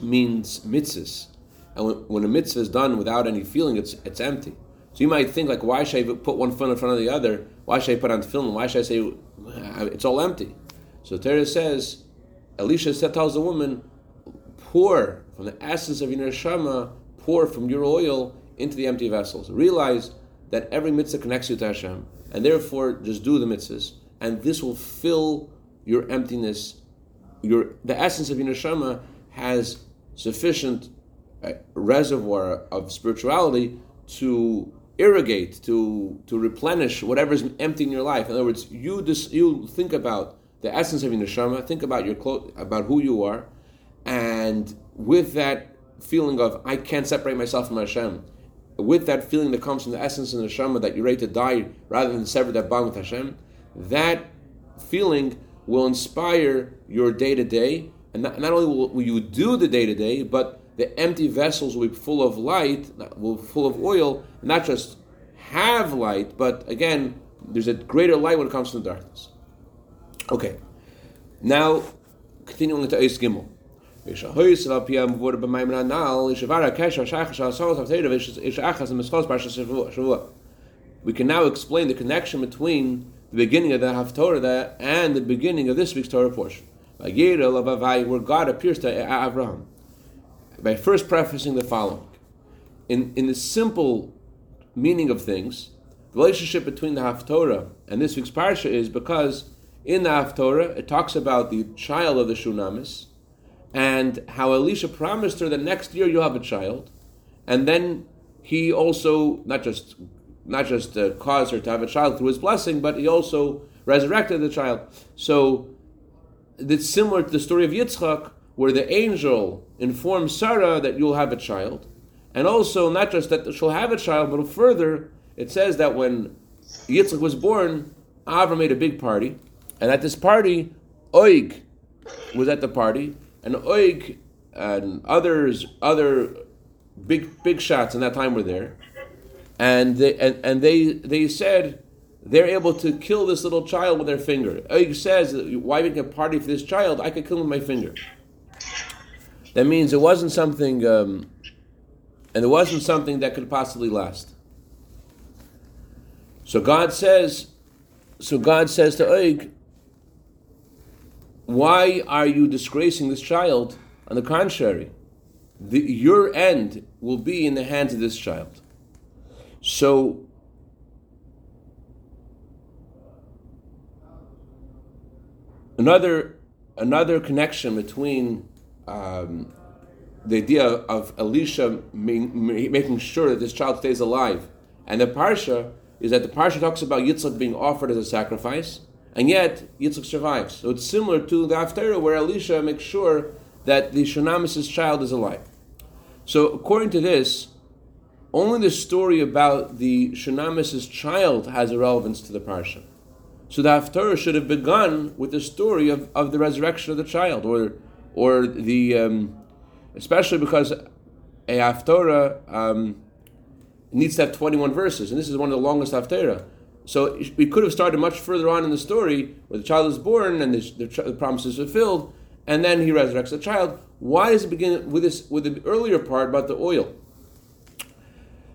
means 0.00 0.60
mitzvahs. 0.60 1.28
And 1.76 1.86
when, 1.86 1.96
when 2.08 2.24
a 2.24 2.28
mitzvah 2.28 2.60
is 2.60 2.68
done 2.68 2.98
without 2.98 3.26
any 3.26 3.44
feeling, 3.44 3.76
it's, 3.76 3.94
it's 4.04 4.20
empty. 4.20 4.56
So 4.92 5.04
you 5.04 5.08
might 5.08 5.30
think, 5.30 5.48
like, 5.48 5.62
why 5.62 5.84
should 5.84 6.08
I 6.08 6.14
put 6.14 6.36
one 6.36 6.50
foot 6.50 6.70
in 6.70 6.76
front 6.76 6.94
of 6.94 6.98
the 6.98 7.08
other? 7.08 7.46
Why 7.64 7.78
should 7.78 7.96
I 7.96 8.00
put 8.00 8.10
on 8.10 8.22
film? 8.22 8.54
Why 8.54 8.66
should 8.66 8.80
I 8.80 8.82
say 8.82 9.00
uh, 9.00 9.86
it's 9.86 10.04
all 10.04 10.20
empty? 10.20 10.54
So 11.04 11.16
Torah 11.16 11.46
says, 11.46 12.02
Elisha 12.58 12.92
tells 13.08 13.34
the 13.34 13.40
woman, 13.40 13.88
pour 14.56 15.22
from 15.40 15.46
the 15.46 15.64
essence 15.64 16.02
of 16.02 16.12
your 16.12 16.28
neshama, 16.28 16.92
pour 17.16 17.46
from 17.46 17.70
your 17.70 17.82
oil 17.82 18.36
into 18.58 18.76
the 18.76 18.86
empty 18.86 19.08
vessels. 19.08 19.48
Realize 19.48 20.10
that 20.50 20.68
every 20.70 20.90
mitzvah 20.90 21.16
connects 21.16 21.48
you 21.48 21.56
to 21.56 21.68
Hashem, 21.68 22.06
and 22.32 22.44
therefore 22.44 22.92
just 22.92 23.24
do 23.24 23.38
the 23.38 23.46
mitzvahs, 23.46 23.92
and 24.20 24.42
this 24.42 24.62
will 24.62 24.74
fill 24.74 25.48
your 25.86 26.06
emptiness. 26.10 26.82
Your 27.40 27.70
the 27.86 27.98
essence 27.98 28.28
of 28.28 28.38
your 28.38 28.48
neshama 28.48 29.00
has 29.30 29.82
sufficient 30.14 30.90
uh, 31.42 31.52
reservoir 31.72 32.64
of 32.70 32.92
spirituality 32.92 33.80
to 34.18 34.70
irrigate, 34.98 35.62
to 35.62 36.22
to 36.26 36.38
replenish 36.38 37.02
whatever's 37.02 37.44
empty 37.58 37.84
in 37.84 37.90
your 37.90 38.02
life. 38.02 38.26
In 38.26 38.32
other 38.32 38.44
words, 38.44 38.70
you 38.70 39.00
dis, 39.00 39.32
you 39.32 39.66
think 39.68 39.94
about 39.94 40.36
the 40.60 40.74
essence 40.74 41.02
of 41.02 41.14
your 41.14 41.22
neshama, 41.22 41.66
think 41.66 41.82
about 41.82 42.04
your 42.04 42.16
about 42.58 42.84
who 42.84 43.00
you 43.00 43.24
are, 43.24 43.46
and 44.04 44.76
with 45.06 45.34
that 45.34 45.76
feeling 46.00 46.40
of 46.40 46.60
I 46.64 46.76
can't 46.76 47.06
separate 47.06 47.36
myself 47.36 47.68
from 47.68 47.76
Hashem, 47.76 48.24
with 48.76 49.06
that 49.06 49.24
feeling 49.24 49.50
that 49.52 49.62
comes 49.62 49.82
from 49.82 49.92
the 49.92 50.00
essence 50.00 50.32
of 50.32 50.40
the 50.40 50.46
neshama 50.46 50.80
that 50.82 50.96
you're 50.96 51.04
ready 51.04 51.18
to 51.18 51.26
die 51.26 51.66
rather 51.88 52.12
than 52.12 52.26
sever 52.26 52.52
that 52.52 52.68
bond 52.68 52.86
with 52.86 52.96
Hashem, 52.96 53.36
that 53.76 54.26
feeling 54.88 55.38
will 55.66 55.86
inspire 55.86 56.74
your 56.88 57.12
day 57.12 57.34
to 57.34 57.44
day 57.44 57.90
and 58.12 58.22
not, 58.22 58.40
not 58.40 58.52
only 58.52 58.66
will, 58.66 58.88
will 58.88 59.02
you 59.02 59.20
do 59.20 59.56
the 59.56 59.68
day 59.68 59.86
to 59.86 59.94
day, 59.94 60.22
but 60.22 60.60
the 60.76 60.98
empty 60.98 61.28
vessels 61.28 61.76
will 61.76 61.88
be 61.88 61.94
full 61.94 62.22
of 62.22 62.38
light, 62.38 62.90
will 63.16 63.36
be 63.36 63.46
full 63.46 63.66
of 63.66 63.82
oil, 63.82 64.24
not 64.42 64.64
just 64.64 64.96
have 65.36 65.92
light, 65.92 66.36
but 66.36 66.68
again, 66.68 67.20
there's 67.48 67.68
a 67.68 67.74
greater 67.74 68.16
light 68.16 68.38
when 68.38 68.46
it 68.46 68.50
comes 68.50 68.70
to 68.70 68.78
the 68.78 68.84
darkness. 68.84 69.28
Okay, 70.30 70.56
now 71.42 71.82
continuing 72.46 72.82
into 72.82 72.98
Eis 72.98 73.18
Gimel. 73.18 73.48
We 74.06 74.14
can 74.14 74.34
now 81.26 81.44
explain 81.44 81.88
the 81.88 81.94
connection 81.94 82.40
between 82.40 83.12
the 83.30 83.36
beginning 83.36 83.72
of 83.72 83.82
the 83.82 83.92
Haftorah 83.92 84.74
and 84.80 85.14
the 85.14 85.20
beginning 85.20 85.68
of 85.68 85.76
this 85.76 85.94
week's 85.94 86.08
Torah 86.08 86.30
portion. 86.30 86.66
Where 86.96 88.20
God 88.20 88.48
appears 88.48 88.78
to 88.78 88.88
Abraham 88.88 89.66
by 90.58 90.76
first 90.76 91.06
prefacing 91.06 91.54
the 91.54 91.64
following. 91.64 92.06
In, 92.88 93.12
in 93.16 93.26
the 93.26 93.34
simple 93.34 94.14
meaning 94.74 95.10
of 95.10 95.22
things, 95.22 95.70
the 96.12 96.18
relationship 96.18 96.64
between 96.64 96.94
the 96.94 97.02
Haftorah 97.02 97.68
and 97.86 98.00
this 98.00 98.16
week's 98.16 98.30
parsha 98.30 98.70
is 98.70 98.88
because 98.88 99.50
in 99.84 100.04
the 100.04 100.10
Haftorah 100.10 100.74
it 100.76 100.88
talks 100.88 101.14
about 101.14 101.50
the 101.50 101.64
child 101.76 102.16
of 102.16 102.28
the 102.28 102.34
Shunamis 102.34 103.08
and 103.72 104.22
how 104.28 104.52
Elisha 104.52 104.88
promised 104.88 105.40
her 105.40 105.48
that 105.48 105.62
next 105.62 105.94
year 105.94 106.08
you'll 106.08 106.22
have 106.22 106.36
a 106.36 106.40
child, 106.40 106.90
and 107.46 107.66
then 107.68 108.06
he 108.42 108.72
also 108.72 109.40
not 109.44 109.62
just 109.62 109.96
not 110.44 110.66
just 110.66 110.96
uh, 110.96 111.10
caused 111.10 111.52
her 111.52 111.60
to 111.60 111.70
have 111.70 111.82
a 111.82 111.86
child 111.86 112.18
through 112.18 112.26
his 112.26 112.38
blessing, 112.38 112.80
but 112.80 112.96
he 112.96 113.06
also 113.06 113.62
resurrected 113.84 114.40
the 114.40 114.48
child. 114.48 114.80
So 115.14 115.68
that's 116.58 116.88
similar 116.88 117.22
to 117.22 117.30
the 117.30 117.38
story 117.38 117.64
of 117.64 117.70
Yitzchak, 117.70 118.32
where 118.56 118.72
the 118.72 118.90
angel 118.92 119.66
informs 119.78 120.36
Sarah 120.36 120.80
that 120.80 120.98
you'll 120.98 121.14
have 121.14 121.32
a 121.32 121.36
child, 121.36 121.86
and 122.34 122.46
also 122.46 122.90
not 122.90 123.10
just 123.10 123.30
that 123.30 123.52
she'll 123.54 123.70
have 123.70 123.92
a 123.92 123.96
child, 123.96 124.30
but 124.30 124.48
further, 124.48 125.10
it 125.36 125.50
says 125.50 125.76
that 125.76 125.94
when 125.94 126.36
Yitzchak 126.88 127.20
was 127.20 127.34
born, 127.34 127.94
Avram 128.26 128.58
made 128.58 128.72
a 128.72 128.76
big 128.76 128.98
party, 128.98 129.38
and 129.80 129.90
at 129.90 130.02
this 130.02 130.16
party, 130.16 130.74
Oig 131.14 131.62
was 132.34 132.48
at 132.48 132.60
the 132.60 132.68
party, 132.68 133.16
and 133.42 133.54
Oig 133.56 134.18
and 134.52 135.04
others, 135.06 135.66
other 135.80 136.36
big 137.06 137.42
big 137.42 137.60
shots 137.60 137.94
in 137.94 138.00
that 138.00 138.14
time 138.14 138.34
were 138.34 138.42
there, 138.42 138.76
and 139.58 139.96
they 139.96 140.18
and, 140.18 140.44
and 140.44 140.62
they 140.62 140.92
they 140.92 141.28
said 141.28 141.82
they're 142.22 142.46
able 142.46 142.74
to 142.74 142.92
kill 142.98 143.26
this 143.26 143.44
little 143.44 143.66
child 143.66 143.98
with 143.98 144.06
their 144.06 144.18
finger. 144.18 144.60
Oig 144.70 144.94
says, 144.94 145.34
why 145.56 145.82
make 145.82 145.96
a 145.96 146.04
party 146.04 146.38
for 146.38 146.46
this 146.46 146.62
child? 146.62 147.00
I 147.00 147.10
could 147.10 147.26
kill 147.26 147.40
him 147.40 147.48
with 147.48 147.60
my 147.60 147.66
finger. 147.66 147.94
That 149.54 149.64
means 149.64 149.92
it 149.92 150.00
wasn't 150.00 150.30
something, 150.30 150.86
um, 150.86 151.30
and 152.34 152.44
it 152.44 152.48
wasn't 152.48 152.82
something 152.82 153.20
that 153.20 153.34
could 153.34 153.48
possibly 153.48 153.88
last. 153.88 154.34
So 156.44 156.60
God 156.60 156.92
says, 156.92 157.48
so 158.18 158.36
God 158.38 158.68
says 158.68 158.96
to 158.96 159.04
Oig, 159.04 159.50
why 161.50 162.02
are 162.06 162.26
you 162.26 162.46
disgracing 162.46 163.08
this 163.08 163.20
child? 163.20 163.76
On 164.08 164.16
the 164.16 164.22
contrary, 164.22 164.90
the, 165.60 165.80
your 165.80 166.34
end 166.34 166.86
will 167.00 167.18
be 167.18 167.46
in 167.46 167.54
the 167.54 167.64
hands 167.64 167.92
of 167.92 168.00
this 168.00 168.16
child. 168.16 168.60
So, 169.60 170.26
another 175.78 176.36
another 176.76 177.20
connection 177.20 177.76
between 177.76 178.48
um, 178.88 179.52
the 180.24 180.38
idea 180.38 180.64
of 180.64 181.12
Elisha 181.18 181.82
making 181.92 182.98
sure 182.98 183.28
that 183.30 183.40
this 183.40 183.52
child 183.52 183.78
stays 183.78 184.00
alive 184.00 184.48
and 184.86 185.00
the 185.00 185.06
parsha 185.06 185.72
is 186.00 186.10
that 186.10 186.22
the 186.22 186.28
parsha 186.28 186.58
talks 186.58 186.80
about 186.80 187.02
Yitzchak 187.02 187.38
being 187.38 187.54
offered 187.54 187.90
as 187.90 187.96
a 187.96 188.04
sacrifice 188.04 188.80
and 189.14 189.28
yet 189.28 189.64
Yitzchak 189.80 190.04
survives. 190.04 190.56
So 190.56 190.70
it's 190.70 190.86
similar 190.86 191.20
to 191.26 191.46
the 191.46 191.54
Haftarah 191.56 192.00
where 192.00 192.14
Elisha 192.14 192.62
makes 192.62 192.82
sure 192.82 193.32
that 193.64 193.92
the 193.92 194.04
Shunamis' 194.04 194.70
child 194.70 195.02
is 195.02 195.12
alive. 195.12 195.48
So 196.24 196.48
according 196.48 196.90
to 196.90 197.00
this, 197.00 197.48
only 198.32 198.60
the 198.60 198.70
story 198.70 199.20
about 199.20 199.78
the 199.78 200.10
Shunamis' 200.12 200.90
child 200.90 201.48
has 201.48 201.72
a 201.72 201.78
relevance 201.78 202.20
to 202.22 202.32
the 202.32 202.40
parsha. 202.40 202.82
So 203.48 203.62
the 203.62 203.70
Haftarah 203.70 204.16
should 204.16 204.36
have 204.36 204.46
begun 204.46 205.12
with 205.16 205.32
the 205.32 205.40
story 205.40 205.88
of, 205.88 206.08
of 206.14 206.30
the 206.30 206.38
resurrection 206.38 206.92
of 206.92 206.96
the 206.96 207.04
child, 207.04 207.44
or 207.44 207.72
or 208.14 208.46
the 208.46 208.96
um, 208.96 209.36
especially 209.96 210.38
because 210.38 210.70
a 210.70 210.88
Haftarah 211.48 212.40
um, 212.52 213.02
needs 213.90 214.16
to 214.16 214.26
have 214.26 214.36
21 214.36 214.72
verses, 214.72 215.10
and 215.10 215.18
this 215.18 215.28
is 215.28 215.36
one 215.36 215.50
of 215.50 215.58
the 215.58 215.62
longest 215.62 215.92
Haftarah. 215.92 216.44
So 216.90 217.22
we 217.36 217.46
could 217.46 217.62
have 217.62 217.72
started 217.72 218.00
much 218.00 218.18
further 218.18 218.48
on 218.48 218.64
in 218.64 218.70
the 218.70 218.76
story 218.76 219.36
where 219.46 219.58
the 219.58 219.64
child 219.64 219.92
is 219.92 219.96
born 219.96 220.42
and 220.42 220.52
the, 220.52 220.58
the, 220.76 221.02
the 221.04 221.12
promise 221.12 221.46
is 221.46 221.54
fulfilled, 221.54 222.12
and 222.48 222.64
then 222.64 222.80
he 222.80 222.90
resurrects 222.90 223.30
the 223.30 223.38
child. 223.38 223.78
Why 224.00 224.32
does 224.32 224.42
it 224.42 224.50
begin 224.50 224.90
with 224.90 225.04
this 225.04 225.30
with 225.30 225.44
the 225.44 225.62
earlier 225.64 226.00
part 226.00 226.30
about 226.30 226.48
the 226.48 226.56
oil? 226.56 226.92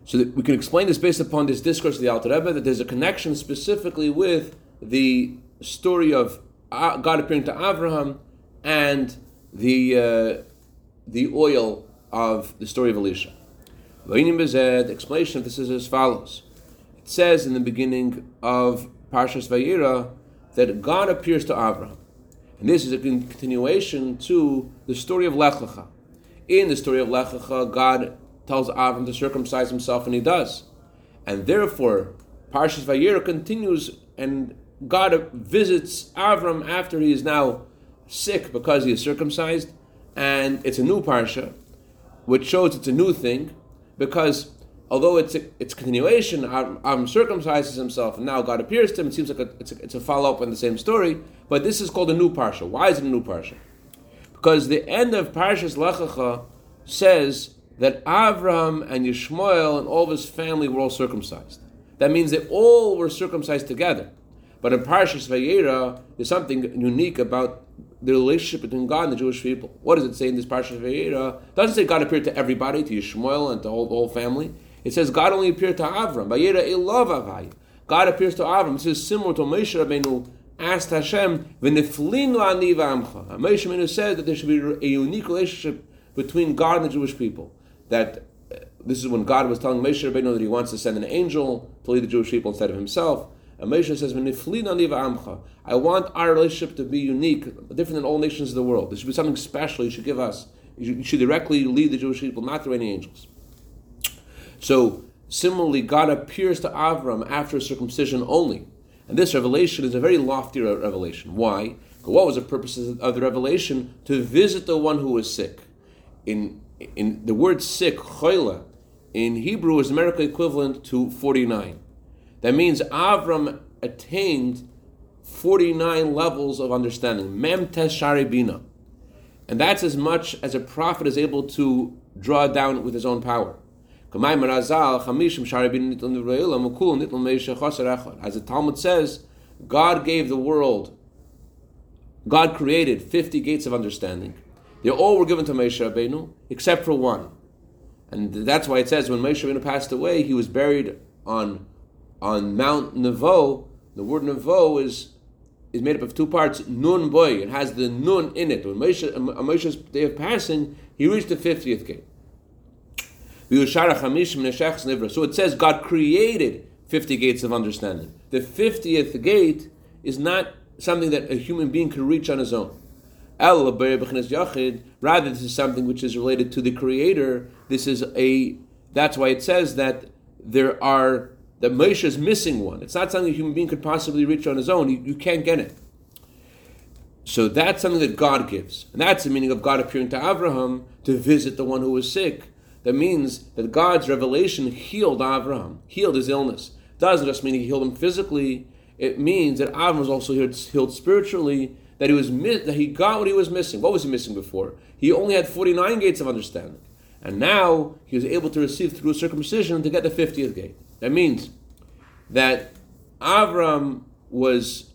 So 0.03 0.17
that 0.17 0.35
we 0.35 0.43
can 0.43 0.53
explain 0.53 0.87
this 0.87 0.97
based 0.97 1.21
upon 1.21 1.45
this 1.45 1.61
discourse 1.61 1.95
of 1.95 2.01
the 2.01 2.09
Alter 2.09 2.27
Rebbe 2.27 2.51
that 2.51 2.65
there's 2.65 2.81
a 2.81 2.85
connection 2.85 3.37
specifically 3.37 4.09
with 4.09 4.57
the 4.81 5.35
story 5.61 6.13
of 6.13 6.41
God 6.69 7.21
appearing 7.21 7.45
to 7.45 7.53
Abraham 7.53 8.19
and 8.65 9.15
the 9.53 9.97
uh, 9.97 10.43
the 11.07 11.31
oil 11.33 11.87
of 12.11 12.53
the 12.59 12.67
story 12.67 12.89
of 12.89 12.97
Elisha. 12.97 13.31
The 14.05 14.87
explanation 14.91 15.37
of 15.37 15.45
this 15.45 15.57
is 15.57 15.69
as 15.69 15.87
follows 15.87 16.41
says 17.05 17.45
in 17.45 17.53
the 17.53 17.59
beginning 17.59 18.33
of 18.43 18.89
Parshas 19.11 19.47
Vayera 19.47 20.11
that 20.55 20.81
God 20.81 21.09
appears 21.09 21.45
to 21.45 21.53
Abraham. 21.53 21.97
And 22.59 22.69
this 22.69 22.85
is 22.85 22.91
a 22.91 22.97
continuation 22.97 24.17
to 24.19 24.71
the 24.87 24.95
story 24.95 25.25
of 25.25 25.35
Lech 25.35 25.55
Lecha. 25.55 25.87
In 26.47 26.67
the 26.67 26.75
story 26.75 26.99
of 26.99 27.09
Lech 27.09 27.27
Lecha, 27.27 27.71
God 27.71 28.17
tells 28.47 28.69
Abraham 28.69 29.05
to 29.05 29.13
circumcise 29.13 29.69
himself, 29.69 30.05
and 30.05 30.13
he 30.13 30.21
does. 30.21 30.63
And 31.25 31.47
therefore, 31.47 32.13
Parshas 32.51 32.83
Vayera 32.83 33.23
continues, 33.23 33.97
and 34.17 34.55
God 34.87 35.31
visits 35.33 36.11
Avram 36.15 36.67
after 36.67 36.99
he 36.99 37.11
is 37.11 37.23
now 37.23 37.63
sick 38.07 38.51
because 38.51 38.85
he 38.85 38.91
is 38.91 39.01
circumcised, 39.01 39.71
and 40.15 40.65
it's 40.65 40.79
a 40.79 40.83
new 40.83 41.01
parsha, 41.01 41.53
which 42.25 42.45
shows 42.45 42.75
it's 42.75 42.87
a 42.87 42.91
new 42.91 43.13
thing, 43.13 43.53
because 43.97 44.51
although 44.89 45.17
it's 45.17 45.35
a, 45.35 45.41
it's 45.59 45.73
continuation, 45.73 46.41
Avram 46.41 46.81
circumcises 46.83 47.75
himself, 47.75 48.17
and 48.17 48.25
now 48.25 48.41
God 48.41 48.59
appears 48.61 48.91
to 48.93 49.01
him. 49.01 49.07
It 49.07 49.13
seems 49.13 49.29
like 49.29 49.39
a, 49.39 49.49
it's 49.59 49.71
a, 49.71 49.83
it's 49.83 49.95
a 49.95 49.99
follow 49.99 50.33
up 50.33 50.41
on 50.41 50.49
the 50.49 50.55
same 50.55 50.77
story, 50.77 51.17
but 51.49 51.63
this 51.63 51.81
is 51.81 51.89
called 51.89 52.09
a 52.11 52.13
new 52.13 52.29
parsha. 52.29 52.67
Why 52.67 52.89
is 52.89 52.99
it 52.99 53.03
a 53.03 53.07
new 53.07 53.23
parsha? 53.23 53.55
Because 54.31 54.67
the 54.67 54.87
end 54.87 55.15
of 55.15 55.31
Parshas 55.31 55.75
Lech 55.75 55.95
Lecha 55.95 56.45
says 56.85 57.55
that 57.79 58.05
Avram 58.05 58.89
and 58.89 59.05
Yishmael 59.05 59.79
and 59.79 59.87
all 59.87 60.03
of 60.03 60.11
his 60.11 60.29
family 60.29 60.67
were 60.67 60.79
all 60.79 60.89
circumcised. 60.89 61.61
That 61.97 62.11
means 62.11 62.31
they 62.31 62.45
all 62.47 62.97
were 62.97 63.09
circumcised 63.09 63.67
together. 63.67 64.11
But 64.61 64.73
in 64.73 64.81
Parshas 64.81 65.27
Vayera, 65.27 66.01
there's 66.15 66.29
something 66.29 66.63
unique 66.79 67.19
about 67.19 67.63
the 68.01 68.11
relationship 68.11 68.61
between 68.61 68.87
God 68.87 69.05
and 69.05 69.13
the 69.13 69.17
Jewish 69.17 69.41
people. 69.41 69.77
What 69.81 69.95
does 69.95 70.05
it 70.05 70.15
say 70.15 70.27
in 70.27 70.35
this 70.35 70.45
Parshas 70.45 70.79
Vayera? 70.79 71.41
It 71.41 71.55
doesn't 71.55 71.75
say 71.75 71.85
God 71.85 72.01
appeared 72.01 72.23
to 72.25 72.35
everybody, 72.35 72.83
to 72.83 72.93
Yishmael 72.93 73.51
and 73.51 73.63
to 73.63 73.69
all, 73.69 73.85
the 73.85 73.95
whole 73.95 74.09
family. 74.09 74.53
It 74.85 74.93
says 74.93 75.09
God 75.09 75.33
only 75.33 75.49
appeared 75.49 75.77
to 75.77 75.83
Avram. 75.83 76.29
God 77.87 78.07
appears 78.07 78.35
to 78.35 78.43
Avram. 78.43 78.73
This 78.73 78.85
is 78.85 79.05
similar 79.05 79.33
to 79.33 79.41
Moshe 79.41 79.75
Rabbeinu 79.75 80.29
asked 80.59 80.91
Hashem. 80.91 81.55
Moshe 81.59 81.89
Rabbeinu 83.41 83.89
says 83.89 84.15
that 84.15 84.25
there 84.27 84.35
should 84.35 84.47
be 84.47 84.59
a 84.59 84.89
unique 84.89 85.27
relationship 85.27 85.83
between 86.15 86.55
God 86.55 86.77
and 86.77 86.85
the 86.85 86.89
Jewish 86.89 87.17
people. 87.17 87.51
That 87.89 88.25
uh, 88.53 88.57
this 88.85 88.99
is 88.99 89.07
when 89.07 89.23
God 89.23 89.49
was 89.49 89.57
telling 89.57 89.81
Moshe 89.81 90.09
Rabbeinu 90.09 90.33
that 90.33 90.41
He 90.41 90.47
wants 90.47 90.69
to 90.71 90.77
send 90.77 90.97
an 90.97 91.03
angel 91.03 91.69
to 91.83 91.91
lead 91.91 92.03
the 92.03 92.07
Jewish 92.07 92.29
people 92.29 92.51
instead 92.51 92.69
of 92.69 92.75
Himself. 92.75 93.27
And 93.57 93.71
Moshe 93.71 93.97
says, 93.97 94.13
"V'niflinu 94.13 94.69
ani 94.69 94.87
v'amcha." 94.87 95.39
I 95.65 95.75
want 95.75 96.11
our 96.13 96.31
relationship 96.33 96.77
to 96.77 96.83
be 96.83 96.99
unique, 96.99 97.45
different 97.69 97.95
than 97.95 98.05
all 98.05 98.19
nations 98.19 98.49
of 98.49 98.55
the 98.55 98.63
world. 98.63 98.91
There 98.91 98.97
should 98.97 99.07
be 99.07 99.13
something 99.13 99.35
special. 99.35 99.83
You 99.83 99.91
should 99.91 100.05
give 100.05 100.19
us. 100.19 100.47
You 100.77 101.03
should 101.03 101.19
directly 101.19 101.63
lead 101.63 101.91
the 101.91 101.97
Jewish 101.97 102.19
people, 102.19 102.43
not 102.43 102.63
through 102.63 102.73
any 102.73 102.93
angels. 102.93 103.27
So 104.65 105.03
similarly, 105.29 105.83
God 105.83 106.09
appears 106.09 106.59
to 106.61 106.69
Avram 106.69 107.29
after 107.29 107.59
circumcision 107.59 108.23
only. 108.25 108.65
And 109.07 109.15
this 109.15 109.35
revelation 109.35 109.85
is 109.85 109.93
a 109.93 109.99
very 109.99 110.17
lofty 110.17 110.59
revelation. 110.59 111.35
Why? 111.35 111.75
What 112.03 112.25
was 112.25 112.33
the 112.33 112.41
purpose 112.41 112.75
of 112.75 113.13
the 113.13 113.21
revelation? 113.21 113.93
To 114.05 114.23
visit 114.23 114.65
the 114.65 114.75
one 114.75 114.97
who 114.97 115.11
was 115.11 115.31
sick. 115.31 115.59
In, 116.25 116.61
in 116.95 117.27
the 117.27 117.35
word 117.35 117.61
sick, 117.61 117.99
choila, 117.99 118.63
in 119.13 119.35
Hebrew 119.35 119.77
is 119.77 119.91
numerical 119.91 120.25
equivalent 120.25 120.83
to 120.85 121.11
49. 121.11 121.77
That 122.41 122.55
means 122.55 122.81
Avram 122.81 123.59
attained 123.83 124.67
49 125.21 126.15
levels 126.15 126.59
of 126.59 126.71
understanding. 126.71 127.39
Mem 127.39 127.67
teshari 127.67 128.27
bina. 128.27 128.61
And 129.47 129.61
that's 129.61 129.83
as 129.83 129.95
much 129.95 130.41
as 130.41 130.55
a 130.55 130.59
prophet 130.59 131.05
is 131.05 131.19
able 131.19 131.43
to 131.49 131.95
draw 132.19 132.47
down 132.47 132.83
with 132.83 132.95
his 132.95 133.05
own 133.05 133.21
power. 133.21 133.57
As 134.15 134.69
the 138.33 138.43
Talmud 138.45 138.77
says, 138.77 139.25
God 139.67 140.05
gave 140.05 140.29
the 140.29 140.37
world, 140.37 140.97
God 142.27 142.55
created 142.55 143.01
50 143.01 143.39
gates 143.41 143.65
of 143.65 143.73
understanding. 143.73 144.33
They 144.83 144.89
all 144.89 145.19
were 145.19 145.25
given 145.25 145.45
to 145.45 145.53
Moshe 145.53 145.79
Rabbeinu, 145.79 146.31
except 146.49 146.85
for 146.85 146.93
one. 146.93 147.29
And 148.09 148.33
that's 148.33 148.67
why 148.67 148.79
it 148.79 148.87
says 148.87 149.09
when 149.09 149.19
Moshe 149.19 149.43
Rabbeinu 149.43 149.61
passed 149.61 149.91
away, 149.91 150.23
he 150.23 150.33
was 150.33 150.47
buried 150.47 150.97
on, 151.25 151.65
on 152.21 152.55
Mount 152.55 152.95
Nevo. 152.95 153.67
The 153.95 154.03
word 154.03 154.23
Nevo 154.23 154.81
is, 154.81 155.09
is 155.73 155.81
made 155.81 155.97
up 155.97 156.01
of 156.01 156.15
two 156.15 156.27
parts, 156.27 156.65
Nun 156.67 157.09
Boy. 157.09 157.41
It 157.41 157.49
has 157.49 157.73
the 157.73 157.89
Nun 157.89 158.31
in 158.35 158.49
it. 158.49 158.65
When 158.65 158.75
Moshe, 158.75 159.13
on 159.15 159.29
uh, 159.29 159.41
Moshe's 159.41 159.75
day 159.75 160.03
of 160.03 160.15
passing, 160.15 160.77
he 160.97 161.07
reached 161.07 161.29
the 161.29 161.35
50th 161.35 161.85
gate. 161.85 162.05
So 163.49 165.23
it 165.23 165.35
says 165.35 165.55
God 165.55 165.83
created 165.83 166.67
50 166.87 167.17
gates 167.17 167.43
of 167.43 167.53
understanding. 167.53 168.13
The 168.31 168.39
50th 168.39 169.21
gate 169.21 169.69
is 170.03 170.17
not 170.17 170.53
something 170.77 171.09
that 171.11 171.31
a 171.31 171.35
human 171.35 171.69
being 171.69 171.89
can 171.89 172.07
reach 172.07 172.29
on 172.29 172.39
his 172.39 172.53
own. 172.53 172.79
Rather, 173.39 175.29
this 175.29 175.41
is 175.41 175.53
something 175.53 175.85
which 175.85 176.03
is 176.03 176.17
related 176.17 176.51
to 176.53 176.61
the 176.61 176.71
Creator. 176.71 177.47
This 177.67 177.85
is 177.85 178.03
a. 178.15 178.55
That's 178.93 179.17
why 179.17 179.27
it 179.29 179.43
says 179.43 179.75
that 179.75 180.05
there 180.39 180.81
are 180.83 181.31
that 181.59 181.73
Moshe 181.73 182.03
is 182.03 182.17
missing 182.17 182.61
one. 182.61 182.81
It's 182.81 182.95
not 182.95 183.11
something 183.11 183.33
a 183.33 183.35
human 183.35 183.53
being 183.53 183.67
could 183.67 183.83
possibly 183.83 184.23
reach 184.25 184.47
on 184.47 184.55
his 184.55 184.69
own. 184.69 184.89
You, 184.89 185.01
you 185.03 185.15
can't 185.15 185.43
get 185.43 185.59
it. 185.59 185.75
So 187.25 187.47
that's 187.47 187.81
something 187.81 187.99
that 188.01 188.15
God 188.15 188.49
gives, 188.49 188.85
and 188.93 189.01
that's 189.01 189.23
the 189.23 189.31
meaning 189.31 189.51
of 189.51 189.61
God 189.61 189.79
appearing 189.79 190.09
to 190.09 190.17
Abraham 190.17 190.85
to 191.05 191.17
visit 191.17 191.57
the 191.57 191.65
one 191.65 191.81
who 191.81 191.91
was 191.91 192.09
sick 192.09 192.49
that 192.85 192.93
means 192.93 193.49
that 193.55 193.71
God's 193.71 194.07
revelation 194.07 194.71
healed 194.71 195.19
Avram, 195.19 195.79
healed 195.87 196.15
his 196.15 196.29
illness. 196.29 196.71
Doesn't 196.99 197.25
just 197.25 197.43
mean 197.43 197.55
he 197.55 197.65
healed 197.65 197.81
him 197.81 197.95
physically. 197.95 198.67
It 198.99 199.19
means 199.19 199.59
that 199.59 199.73
Avram 199.73 199.99
was 199.99 200.07
also 200.07 200.33
healed 200.33 200.93
spiritually. 200.93 201.75
That 201.97 202.09
he 202.09 202.15
was 202.15 202.29
that 202.29 202.75
he 202.75 202.87
got 202.87 203.19
what 203.19 203.27
he 203.27 203.33
was 203.33 203.49
missing. 203.49 203.81
What 203.81 203.91
was 203.91 204.03
he 204.03 204.09
missing 204.09 204.35
before? 204.35 204.75
He 204.95 205.11
only 205.11 205.33
had 205.33 205.47
forty 205.47 205.73
nine 205.73 205.99
gates 205.99 206.21
of 206.21 206.27
understanding, 206.27 206.79
and 207.21 207.39
now 207.39 207.95
he 208.05 208.15
was 208.15 208.25
able 208.25 208.49
to 208.51 208.59
receive 208.59 208.93
through 208.93 209.13
circumcision 209.15 209.81
to 209.81 209.89
get 209.89 210.03
the 210.03 210.09
fiftieth 210.09 210.53
gate. 210.53 210.75
That 210.99 211.11
means 211.11 211.49
that 212.29 212.73
Avram 213.19 214.03
was 214.29 214.91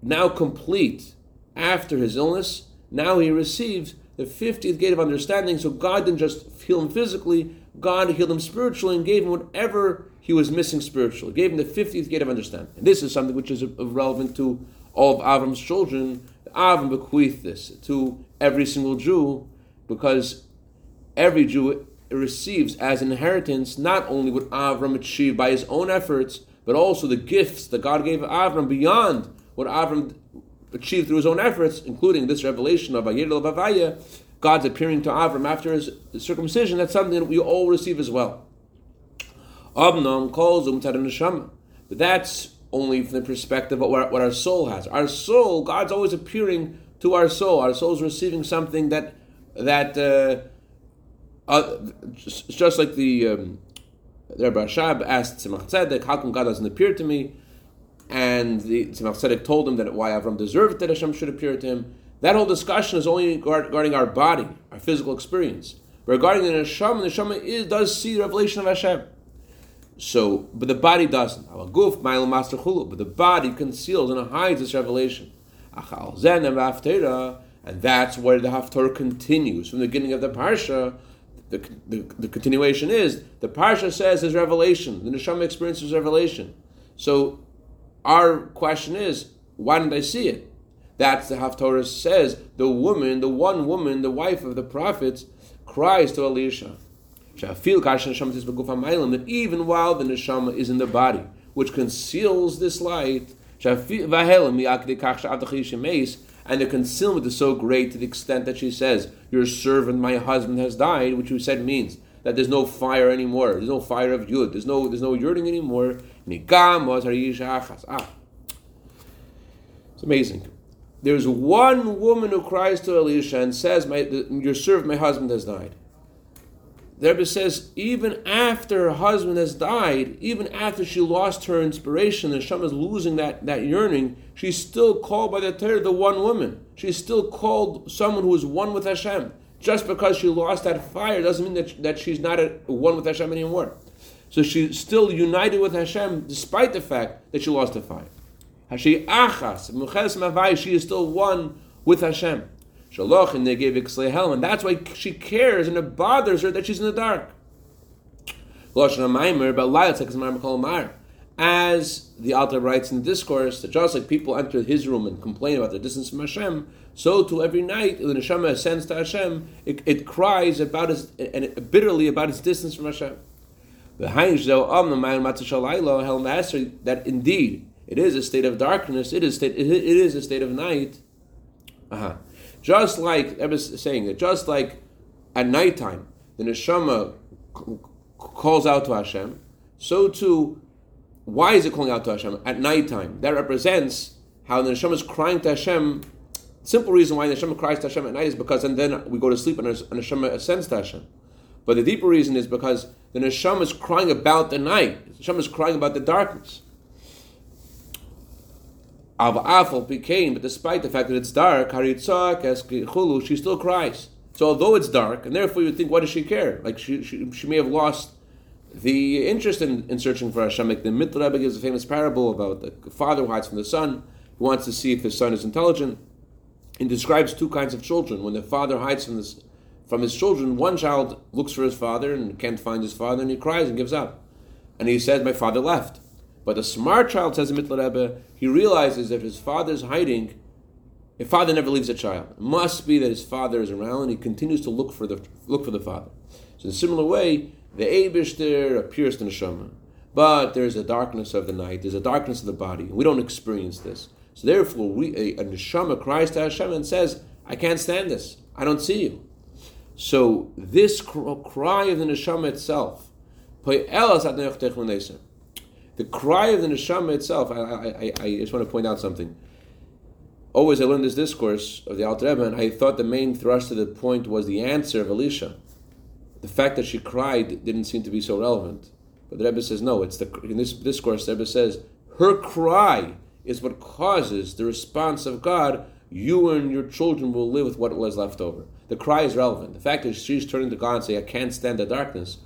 now 0.00 0.28
complete 0.28 1.14
after 1.54 1.98
his 1.98 2.16
illness. 2.16 2.68
Now 2.90 3.18
he 3.18 3.30
receives 3.30 3.96
the 4.16 4.24
50th 4.24 4.78
gate 4.78 4.92
of 4.92 5.00
understanding. 5.00 5.58
So 5.58 5.70
God 5.70 6.04
didn't 6.04 6.18
just 6.18 6.62
heal 6.62 6.80
him 6.80 6.88
physically, 6.88 7.54
God 7.80 8.10
healed 8.10 8.30
him 8.30 8.40
spiritually 8.40 8.96
and 8.96 9.04
gave 9.04 9.24
him 9.24 9.30
whatever 9.30 10.06
he 10.20 10.32
was 10.32 10.50
missing 10.50 10.80
spiritually. 10.80 11.34
Gave 11.34 11.50
him 11.50 11.56
the 11.56 11.64
50th 11.64 12.08
gate 12.08 12.22
of 12.22 12.28
understanding. 12.28 12.72
And 12.76 12.86
this 12.86 13.02
is 13.02 13.12
something 13.12 13.34
which 13.34 13.50
is 13.50 13.64
relevant 13.64 14.36
to 14.36 14.64
all 14.92 15.20
of 15.20 15.26
Avram's 15.26 15.60
children. 15.60 16.26
Avram 16.54 16.88
bequeathed 16.88 17.42
this 17.42 17.70
to 17.70 18.24
every 18.40 18.64
single 18.64 18.94
Jew 18.96 19.48
because 19.88 20.44
every 21.16 21.46
Jew 21.46 21.86
receives 22.10 22.76
as 22.76 23.02
inheritance 23.02 23.76
not 23.76 24.06
only 24.08 24.30
what 24.30 24.48
Avram 24.50 24.94
achieved 24.94 25.36
by 25.36 25.50
his 25.50 25.64
own 25.64 25.90
efforts, 25.90 26.40
but 26.64 26.76
also 26.76 27.06
the 27.06 27.16
gifts 27.16 27.66
that 27.66 27.82
God 27.82 28.04
gave 28.04 28.20
Avram 28.20 28.68
beyond 28.68 29.28
what 29.54 29.66
Avram 29.66 30.14
achieved 30.74 31.06
through 31.06 31.16
his 31.16 31.26
own 31.26 31.40
efforts, 31.40 31.80
including 31.80 32.26
this 32.26 32.44
revelation 32.44 32.94
of 32.94 33.04
Ayir 33.04 33.28
Bavaya, 33.28 34.02
God's 34.40 34.66
appearing 34.66 35.00
to 35.02 35.10
Avram 35.10 35.48
after 35.48 35.72
his 35.72 35.90
circumcision. 36.18 36.78
That's 36.78 36.92
something 36.92 37.18
that 37.18 37.24
we 37.24 37.38
all 37.38 37.68
receive 37.68 37.98
as 37.98 38.10
well. 38.10 38.44
Abnam 39.74 40.30
calls 40.30 40.68
neshama, 40.68 41.50
but 41.88 41.98
that's 41.98 42.50
only 42.70 43.02
from 43.02 43.20
the 43.20 43.22
perspective 43.22 43.80
of 43.80 43.88
what 43.88 44.20
our 44.20 44.32
soul 44.32 44.66
has. 44.66 44.86
Our 44.88 45.08
soul, 45.08 45.62
God's 45.62 45.92
always 45.92 46.12
appearing 46.12 46.78
to 47.00 47.14
our 47.14 47.28
soul. 47.28 47.60
Our 47.60 47.72
soul 47.72 47.94
is 47.94 48.02
receiving 48.02 48.44
something 48.44 48.90
that 48.90 49.14
that 49.54 49.96
uh, 49.96 50.48
uh, 51.50 51.76
just, 52.12 52.50
just, 52.50 52.78
like 52.78 52.94
the 52.96 53.28
um, 53.28 53.58
Rebbe 54.36 54.64
Rashab 54.64 55.04
asked 55.06 55.38
Tzemach 55.38 55.70
Tzedek, 55.70 56.04
how 56.04 56.16
come 56.16 56.32
God 56.32 56.44
doesn't 56.44 56.66
appear 56.66 56.92
to 56.94 57.04
me? 57.04 57.36
And 58.08 58.60
the 58.60 58.86
Tzemach 58.86 59.16
Tzedek 59.16 59.44
told 59.44 59.68
him 59.68 59.76
that 59.76 59.92
why 59.94 60.10
Avram 60.10 60.36
deserved 60.36 60.80
that 60.80 60.88
Hashem 60.88 61.12
should 61.12 61.28
appear 61.28 61.56
to 61.56 61.66
him. 61.66 61.94
That 62.20 62.36
whole 62.36 62.46
discussion 62.46 62.98
is 62.98 63.06
only 63.06 63.36
regarding 63.36 63.94
our 63.94 64.06
body, 64.06 64.48
our 64.70 64.78
physical 64.78 65.14
experience. 65.14 65.76
Regarding 66.06 66.44
the 66.44 66.50
neshama, 66.50 67.02
the 67.02 67.08
neshama 67.08 67.42
is, 67.42 67.66
does 67.66 68.00
see 68.00 68.14
the 68.14 68.20
revelation 68.20 68.60
of 68.60 68.66
Hashem. 68.66 69.02
So, 69.96 70.48
but 70.52 70.68
the 70.68 70.74
body 70.74 71.06
doesn't. 71.06 71.46
But 71.50 72.98
the 72.98 73.04
body 73.04 73.52
conceals 73.52 74.10
and 74.10 74.30
hides 74.30 74.60
this 74.60 74.74
revelation. 74.74 75.32
And 75.72 75.84
that's 77.80 78.18
where 78.18 78.40
the 78.40 78.48
Haftarah 78.48 78.94
continues 78.94 79.70
from 79.70 79.78
the 79.78 79.86
beginning 79.86 80.12
of 80.12 80.20
the 80.20 80.28
Parsha 80.30 80.98
the, 81.50 81.58
the, 81.86 82.14
the, 82.18 82.28
continuation 82.28 82.90
is 82.90 83.22
the 83.40 83.48
parsha 83.48 83.92
says 83.92 84.22
his 84.22 84.34
revelation. 84.34 85.04
The 85.04 85.10
neshama 85.10 85.42
experiences 85.42 85.92
revelation. 85.92 86.54
So 86.96 87.43
our 88.04 88.38
question 88.38 88.96
is, 88.96 89.30
why 89.56 89.78
didn't 89.78 89.94
I 89.94 90.00
see 90.00 90.28
it? 90.28 90.50
That's 90.96 91.28
the 91.28 91.36
Haftorah 91.36 91.86
says 91.86 92.40
the 92.56 92.68
woman, 92.68 93.20
the 93.20 93.28
one 93.28 93.66
woman, 93.66 94.02
the 94.02 94.10
wife 94.10 94.44
of 94.44 94.54
the 94.56 94.62
prophets, 94.62 95.26
cries 95.66 96.12
to 96.12 96.24
Elisha. 96.24 96.76
That 97.36 99.24
even 99.26 99.66
while 99.66 99.94
the 99.94 100.04
neshama 100.04 100.56
is 100.56 100.70
in 100.70 100.78
the 100.78 100.86
body, 100.86 101.22
which 101.54 101.72
conceals 101.72 102.60
this 102.60 102.80
light, 102.80 103.34
and 106.46 106.60
the 106.60 106.66
concealment 106.66 107.26
is 107.26 107.36
so 107.36 107.54
great 107.54 107.90
to 107.92 107.98
the 107.98 108.06
extent 108.06 108.44
that 108.44 108.58
she 108.58 108.70
says, 108.70 109.08
Your 109.30 109.46
servant, 109.46 109.98
my 109.98 110.18
husband, 110.18 110.58
has 110.58 110.76
died, 110.76 111.14
which 111.14 111.30
we 111.30 111.38
said 111.38 111.64
means 111.64 111.96
that 112.24 112.36
there's 112.36 112.48
no 112.48 112.66
fire 112.66 113.10
anymore. 113.10 113.52
There's 113.54 113.68
no 113.68 113.80
fire 113.80 114.12
of 114.12 114.26
yud. 114.26 114.52
There's 114.52 114.66
no 114.66 114.88
there's 114.88 115.02
no 115.02 115.14
yearning 115.14 115.46
anymore. 115.46 115.98
Ah. 117.88 118.08
It's 119.94 120.02
amazing. 120.02 120.48
There's 121.02 121.28
one 121.28 122.00
woman 122.00 122.30
who 122.30 122.42
cries 122.42 122.80
to 122.82 122.96
Elisha 122.96 123.40
and 123.40 123.54
says, 123.54 123.86
my, 123.86 123.98
Your 123.98 124.54
servant, 124.54 124.88
my 124.88 124.96
husband, 124.96 125.30
has 125.30 125.44
died. 125.44 125.74
The 126.98 127.08
Rebbe 127.08 127.26
says, 127.26 127.70
even 127.76 128.22
after 128.24 128.84
her 128.84 128.94
husband 128.94 129.36
has 129.36 129.54
died, 129.54 130.16
even 130.20 130.48
after 130.48 130.84
she 130.84 131.00
lost 131.00 131.44
her 131.46 131.60
inspiration, 131.60 132.32
and 132.32 132.40
Hashem 132.40 132.62
is 132.62 132.72
losing 132.72 133.16
that, 133.16 133.44
that 133.44 133.66
yearning, 133.66 134.16
she's 134.32 134.56
still 134.56 135.00
called 135.00 135.32
by 135.32 135.40
the 135.40 135.52
Torah 135.52 135.80
the 135.80 135.92
one 135.92 136.20
woman. 136.20 136.64
She's 136.76 136.96
still 136.96 137.28
called 137.28 137.90
someone 137.90 138.22
who 138.22 138.34
is 138.34 138.46
one 138.46 138.72
with 138.72 138.84
Hashem. 138.84 139.32
Just 139.58 139.86
because 139.86 140.16
she 140.16 140.28
lost 140.28 140.64
that 140.64 140.92
fire 140.92 141.20
doesn't 141.20 141.44
mean 141.44 141.54
that, 141.54 141.82
that 141.82 141.98
she's 141.98 142.20
not 142.20 142.38
one 142.68 142.96
with 142.96 143.06
Hashem 143.06 143.32
anymore. 143.32 143.76
So 144.34 144.42
she's 144.42 144.80
still 144.80 145.12
united 145.12 145.60
with 145.60 145.74
Hashem 145.74 146.22
despite 146.22 146.72
the 146.72 146.80
fact 146.80 147.30
that 147.30 147.42
she 147.42 147.50
lost 147.50 147.74
the 147.74 147.80
fire. 147.80 148.08
She 148.76 150.74
is 150.74 150.82
still 150.82 151.06
one 151.06 151.60
with 151.84 152.00
Hashem. 152.00 152.48
Shaloch 152.90 153.34
and 153.34 153.46
they 153.46 153.54
gave 153.54 153.74
Ixlehel, 153.74 154.32
and 154.32 154.42
that's 154.42 154.64
why 154.64 154.80
she 154.92 155.12
cares 155.12 155.68
and 155.68 155.76
it 155.76 155.94
bothers 155.94 156.42
her 156.42 156.50
that 156.50 156.66
she's 156.66 156.80
in 156.80 156.86
the 156.86 156.90
dark. 156.90 157.30
As 161.38 162.10
the 162.18 162.34
Alter 162.34 162.58
writes 162.58 162.90
in 162.90 162.98
the 162.98 163.04
discourse, 163.04 163.62
that 163.62 163.70
just 163.70 163.94
like 163.94 164.08
people 164.08 164.36
enter 164.36 164.62
his 164.62 164.88
room 164.88 165.06
and 165.06 165.22
complain 165.22 165.58
about 165.58 165.70
the 165.70 165.78
distance 165.78 166.10
from 166.10 166.18
Hashem, 166.18 166.66
so 166.92 167.22
too 167.22 167.40
every 167.40 167.62
night 167.62 168.00
when 168.00 168.16
Hashem 168.16 168.44
ascends 168.44 168.86
to 168.86 168.96
Hashem, 168.96 169.48
it, 169.64 169.80
it 169.86 170.04
cries 170.04 170.58
about 170.58 170.88
his 170.88 171.12
and 171.20 171.70
bitterly 171.70 172.08
about 172.08 172.30
its 172.30 172.40
distance 172.40 172.74
from 172.74 172.86
Hashem. 172.86 173.16
That 173.98 174.12
indeed 177.06 177.66
it 177.86 177.98
is 177.98 178.14
a 178.14 178.22
state 178.22 178.44
of 178.44 178.58
darkness, 178.58 179.12
it 179.12 179.22
is 179.22 179.36
state, 179.36 179.52
it 179.52 179.66
is 179.66 180.14
a 180.14 180.22
state 180.22 180.42
of 180.42 180.50
night. 180.50 180.98
Uh-huh. 181.90 182.16
Just 182.62 182.98
like 182.98 183.38
Rebbe 183.38 183.54
is 183.54 183.80
saying 183.80 184.06
that, 184.06 184.18
just 184.18 184.48
like 184.48 184.82
at 185.36 185.46
nighttime 185.46 186.08
the 186.38 186.44
neshama 186.44 187.14
calls 188.18 188.66
out 188.66 188.84
to 188.86 188.94
Hashem, 188.94 189.38
so 189.78 190.08
too, 190.08 190.60
why 191.24 191.52
is 191.52 191.66
it 191.66 191.72
calling 191.72 191.90
out 191.90 192.04
to 192.06 192.12
Hashem 192.12 192.40
at 192.44 192.58
nighttime? 192.58 193.20
That 193.20 193.34
represents 193.34 194.14
how 194.44 194.62
the 194.62 194.72
neshama 194.72 194.94
is 194.94 195.02
crying 195.02 195.40
to 195.40 195.50
Hashem. 195.50 196.02
Simple 196.62 196.92
reason 196.92 197.16
why 197.16 197.28
the 197.28 197.34
neshama 197.34 197.56
cries 197.58 197.78
to 197.80 197.88
Hashem 197.88 198.06
at 198.06 198.14
night 198.14 198.26
is 198.26 198.34
because, 198.34 198.64
and 198.64 198.78
then 198.78 199.08
we 199.08 199.18
go 199.18 199.28
to 199.28 199.36
sleep 199.36 199.58
and 199.58 199.68
the 199.68 199.72
neshama 199.72 200.32
ascends 200.32 200.66
to 200.68 200.76
Hashem. 200.76 201.06
But 201.66 201.76
the 201.76 201.82
deeper 201.82 202.08
reason 202.08 202.34
is 202.34 202.46
because 202.46 202.88
the 203.14 203.20
neshama 203.20 203.62
is 203.62 203.72
crying 203.72 204.10
about 204.10 204.50
the 204.50 204.58
night. 204.58 205.06
The 205.06 205.24
neshama 205.24 205.38
is 205.38 205.48
crying 205.48 205.76
about 205.76 205.94
the 205.94 206.00
darkness. 206.00 206.60
Av 209.18 209.88
became, 209.88 210.34
but 210.34 210.42
despite 210.42 210.82
the 210.82 210.90
fact 210.90 211.08
that 211.08 211.14
it's 211.14 211.30
dark, 211.30 211.70
haritzak 211.70 212.44
as 212.44 212.62
chulu, 212.62 213.24
she 213.24 213.36
still 213.36 213.56
cries. 213.56 214.08
So 214.34 214.48
although 214.48 214.74
it's 214.74 214.88
dark, 214.88 215.24
and 215.24 215.34
therefore 215.34 215.62
you 215.62 215.72
think, 215.72 215.90
why 215.90 216.00
does 216.00 216.10
she 216.10 216.24
care? 216.24 216.60
Like 216.64 216.78
she, 216.78 217.02
she, 217.02 217.30
she 217.30 217.46
may 217.46 217.56
have 217.56 217.68
lost 217.68 218.10
the 218.74 219.26
interest 219.26 219.62
in, 219.62 219.88
in 219.88 220.00
searching 220.00 220.32
for 220.32 220.42
Hashem. 220.42 220.68
Like 220.68 220.82
the 220.82 220.90
Rebbe 220.90 221.38
gives 221.38 221.56
a 221.56 221.60
famous 221.60 221.84
parable 221.84 222.30
about 222.32 222.60
the 222.60 222.90
father 222.90 223.24
who 223.24 223.32
hides 223.32 223.46
from 223.46 223.58
the 223.58 223.64
son, 223.64 224.02
who 224.38 224.44
wants 224.44 224.64
to 224.64 224.72
see 224.72 224.92
if 224.92 225.04
his 225.04 225.16
son 225.16 225.32
is 225.32 225.44
intelligent. 225.44 225.98
and 226.80 226.88
describes 226.88 227.32
two 227.32 227.48
kinds 227.48 227.72
of 227.72 227.82
children. 227.82 228.24
When 228.24 228.34
the 228.34 228.42
father 228.42 228.78
hides 228.78 229.04
from, 229.04 229.16
this, 229.16 229.40
from 229.86 230.02
his 230.02 230.14
children, 230.14 230.56
one 230.56 230.76
child 230.76 231.22
looks 231.32 231.52
for 231.52 231.62
his 231.62 231.74
father 231.74 232.14
and 232.14 232.38
can't 232.38 232.58
find 232.58 232.82
his 232.82 232.92
father, 232.92 233.22
and 233.22 233.30
he 233.30 233.36
cries 233.36 233.68
and 233.68 233.76
gives 233.76 233.92
up. 233.92 234.22
And 234.78 234.88
he 234.88 234.98
says, 234.98 235.22
my 235.22 235.32
father 235.32 235.60
left. 235.60 236.00
But 236.44 236.58
a 236.58 236.62
smart 236.62 237.10
child, 237.10 237.36
says 237.36 237.50
the 237.50 237.60
Mittler 237.60 237.84
Rebbe, 237.84 238.20
he 238.34 238.46
realizes 238.46 239.08
that 239.08 239.22
his 239.22 239.38
father's 239.38 239.82
hiding, 239.82 240.38
a 241.18 241.24
father 241.24 241.52
never 241.52 241.70
leaves 241.70 241.88
a 241.88 241.94
child. 241.94 242.28
It 242.32 242.40
must 242.40 242.86
be 242.86 242.98
that 242.98 243.08
his 243.08 243.24
father 243.24 243.62
is 243.62 243.70
around 243.70 244.02
and 244.02 244.10
he 244.10 244.16
continues 244.16 244.60
to 244.62 244.70
look 244.70 244.92
for 244.92 245.06
the, 245.06 245.22
look 245.46 245.64
for 245.64 245.70
the 245.70 245.80
father. 245.80 246.10
So 246.58 246.64
in 246.64 246.70
a 246.70 246.72
similar 246.72 247.04
way, 247.04 247.52
the 247.74 247.84
Eibishter 247.84 248.78
appears 248.78 249.16
to 249.18 249.24
Neshama. 249.24 249.70
But 250.14 250.54
there's 250.54 250.76
a 250.76 250.84
darkness 250.84 251.34
of 251.34 251.46
the 251.46 251.52
night, 251.52 251.82
there's 251.82 251.94
a 251.94 252.00
darkness 252.00 252.40
of 252.40 252.46
the 252.46 252.52
body. 252.52 252.84
We 252.84 253.04
don't 253.04 253.18
experience 253.18 253.80
this. 253.80 254.08
So 254.34 254.46
therefore, 254.46 254.90
we, 254.90 255.16
a, 255.16 255.40
a 255.40 255.44
Neshama 255.44 256.00
cries 256.00 256.30
to 256.32 256.40
Hashem 256.40 256.72
and 256.72 256.86
says, 256.86 257.22
I 257.46 257.56
can't 257.56 257.80
stand 257.80 258.10
this. 258.10 258.36
I 258.56 258.64
don't 258.64 258.80
see 258.80 259.02
you. 259.02 259.23
So 259.96 260.52
this 260.56 261.00
cry 261.00 261.84
of 261.84 261.98
the 261.98 262.04
Neshama 262.04 262.48
itself, 262.48 263.10
the 263.64 265.18
cry 266.04 266.48
of 266.48 266.62
the 266.62 266.68
neshama 266.68 267.14
itself. 267.14 267.50
I, 267.50 267.60
I, 267.60 268.12
I, 268.20 268.36
just 268.36 268.52
want 268.52 268.64
to 268.64 268.70
point 268.70 268.86
out 268.86 269.00
something. 269.00 269.34
Always, 270.52 270.80
I 270.80 270.84
learned 270.84 271.04
this 271.04 271.14
discourse 271.14 271.82
of 271.86 271.96
the 271.96 272.04
Alter 272.04 272.26
Rebbe, 272.26 272.44
and 272.44 272.56
I 272.56 272.70
thought 272.70 272.96
the 272.96 273.04
main 273.04 273.34
thrust 273.34 273.70
of 273.70 273.76
the 273.76 273.86
point 273.86 274.26
was 274.26 274.46
the 274.46 274.60
answer 274.60 275.00
of 275.00 275.08
Elisha. 275.08 275.56
The 276.42 276.48
fact 276.48 276.76
that 276.76 276.86
she 276.86 276.98
cried 276.98 277.64
didn't 277.64 277.84
seem 277.84 278.02
to 278.02 278.10
be 278.10 278.20
so 278.20 278.40
relevant, 278.40 278.90
but 279.30 279.38
the 279.38 279.44
Rebbe 279.44 279.62
says 279.62 279.80
no. 279.80 280.02
It's 280.02 280.18
the 280.18 280.30
in 280.42 280.58
this 280.58 280.72
discourse. 280.72 281.26
The 281.26 281.32
Rebbe 281.32 281.46
says 281.46 281.78
her 282.18 282.36
cry 282.36 283.14
is 283.44 283.62
what 283.62 283.80
causes 283.80 284.54
the 284.54 284.64
response 284.64 285.26
of 285.26 285.42
God. 285.42 285.86
You 286.10 286.50
and 286.50 286.70
your 286.70 286.84
children 286.84 287.32
will 287.32 287.50
live 287.50 287.66
with 287.66 287.78
what 287.78 287.96
was 287.96 288.16
left 288.16 288.40
over. 288.40 288.66
The 288.88 288.96
cry 288.96 289.22
is 289.22 289.36
relevant. 289.36 289.74
The 289.74 289.80
fact 289.80 290.02
that 290.04 290.14
she's 290.14 290.46
turning 290.46 290.70
to 290.70 290.76
God 290.76 290.96
and 290.96 291.04
saying, 291.04 291.18
"I 291.18 291.22
can't 291.22 291.52
stand 291.52 291.78
the 291.78 291.86
darkness," 291.86 292.38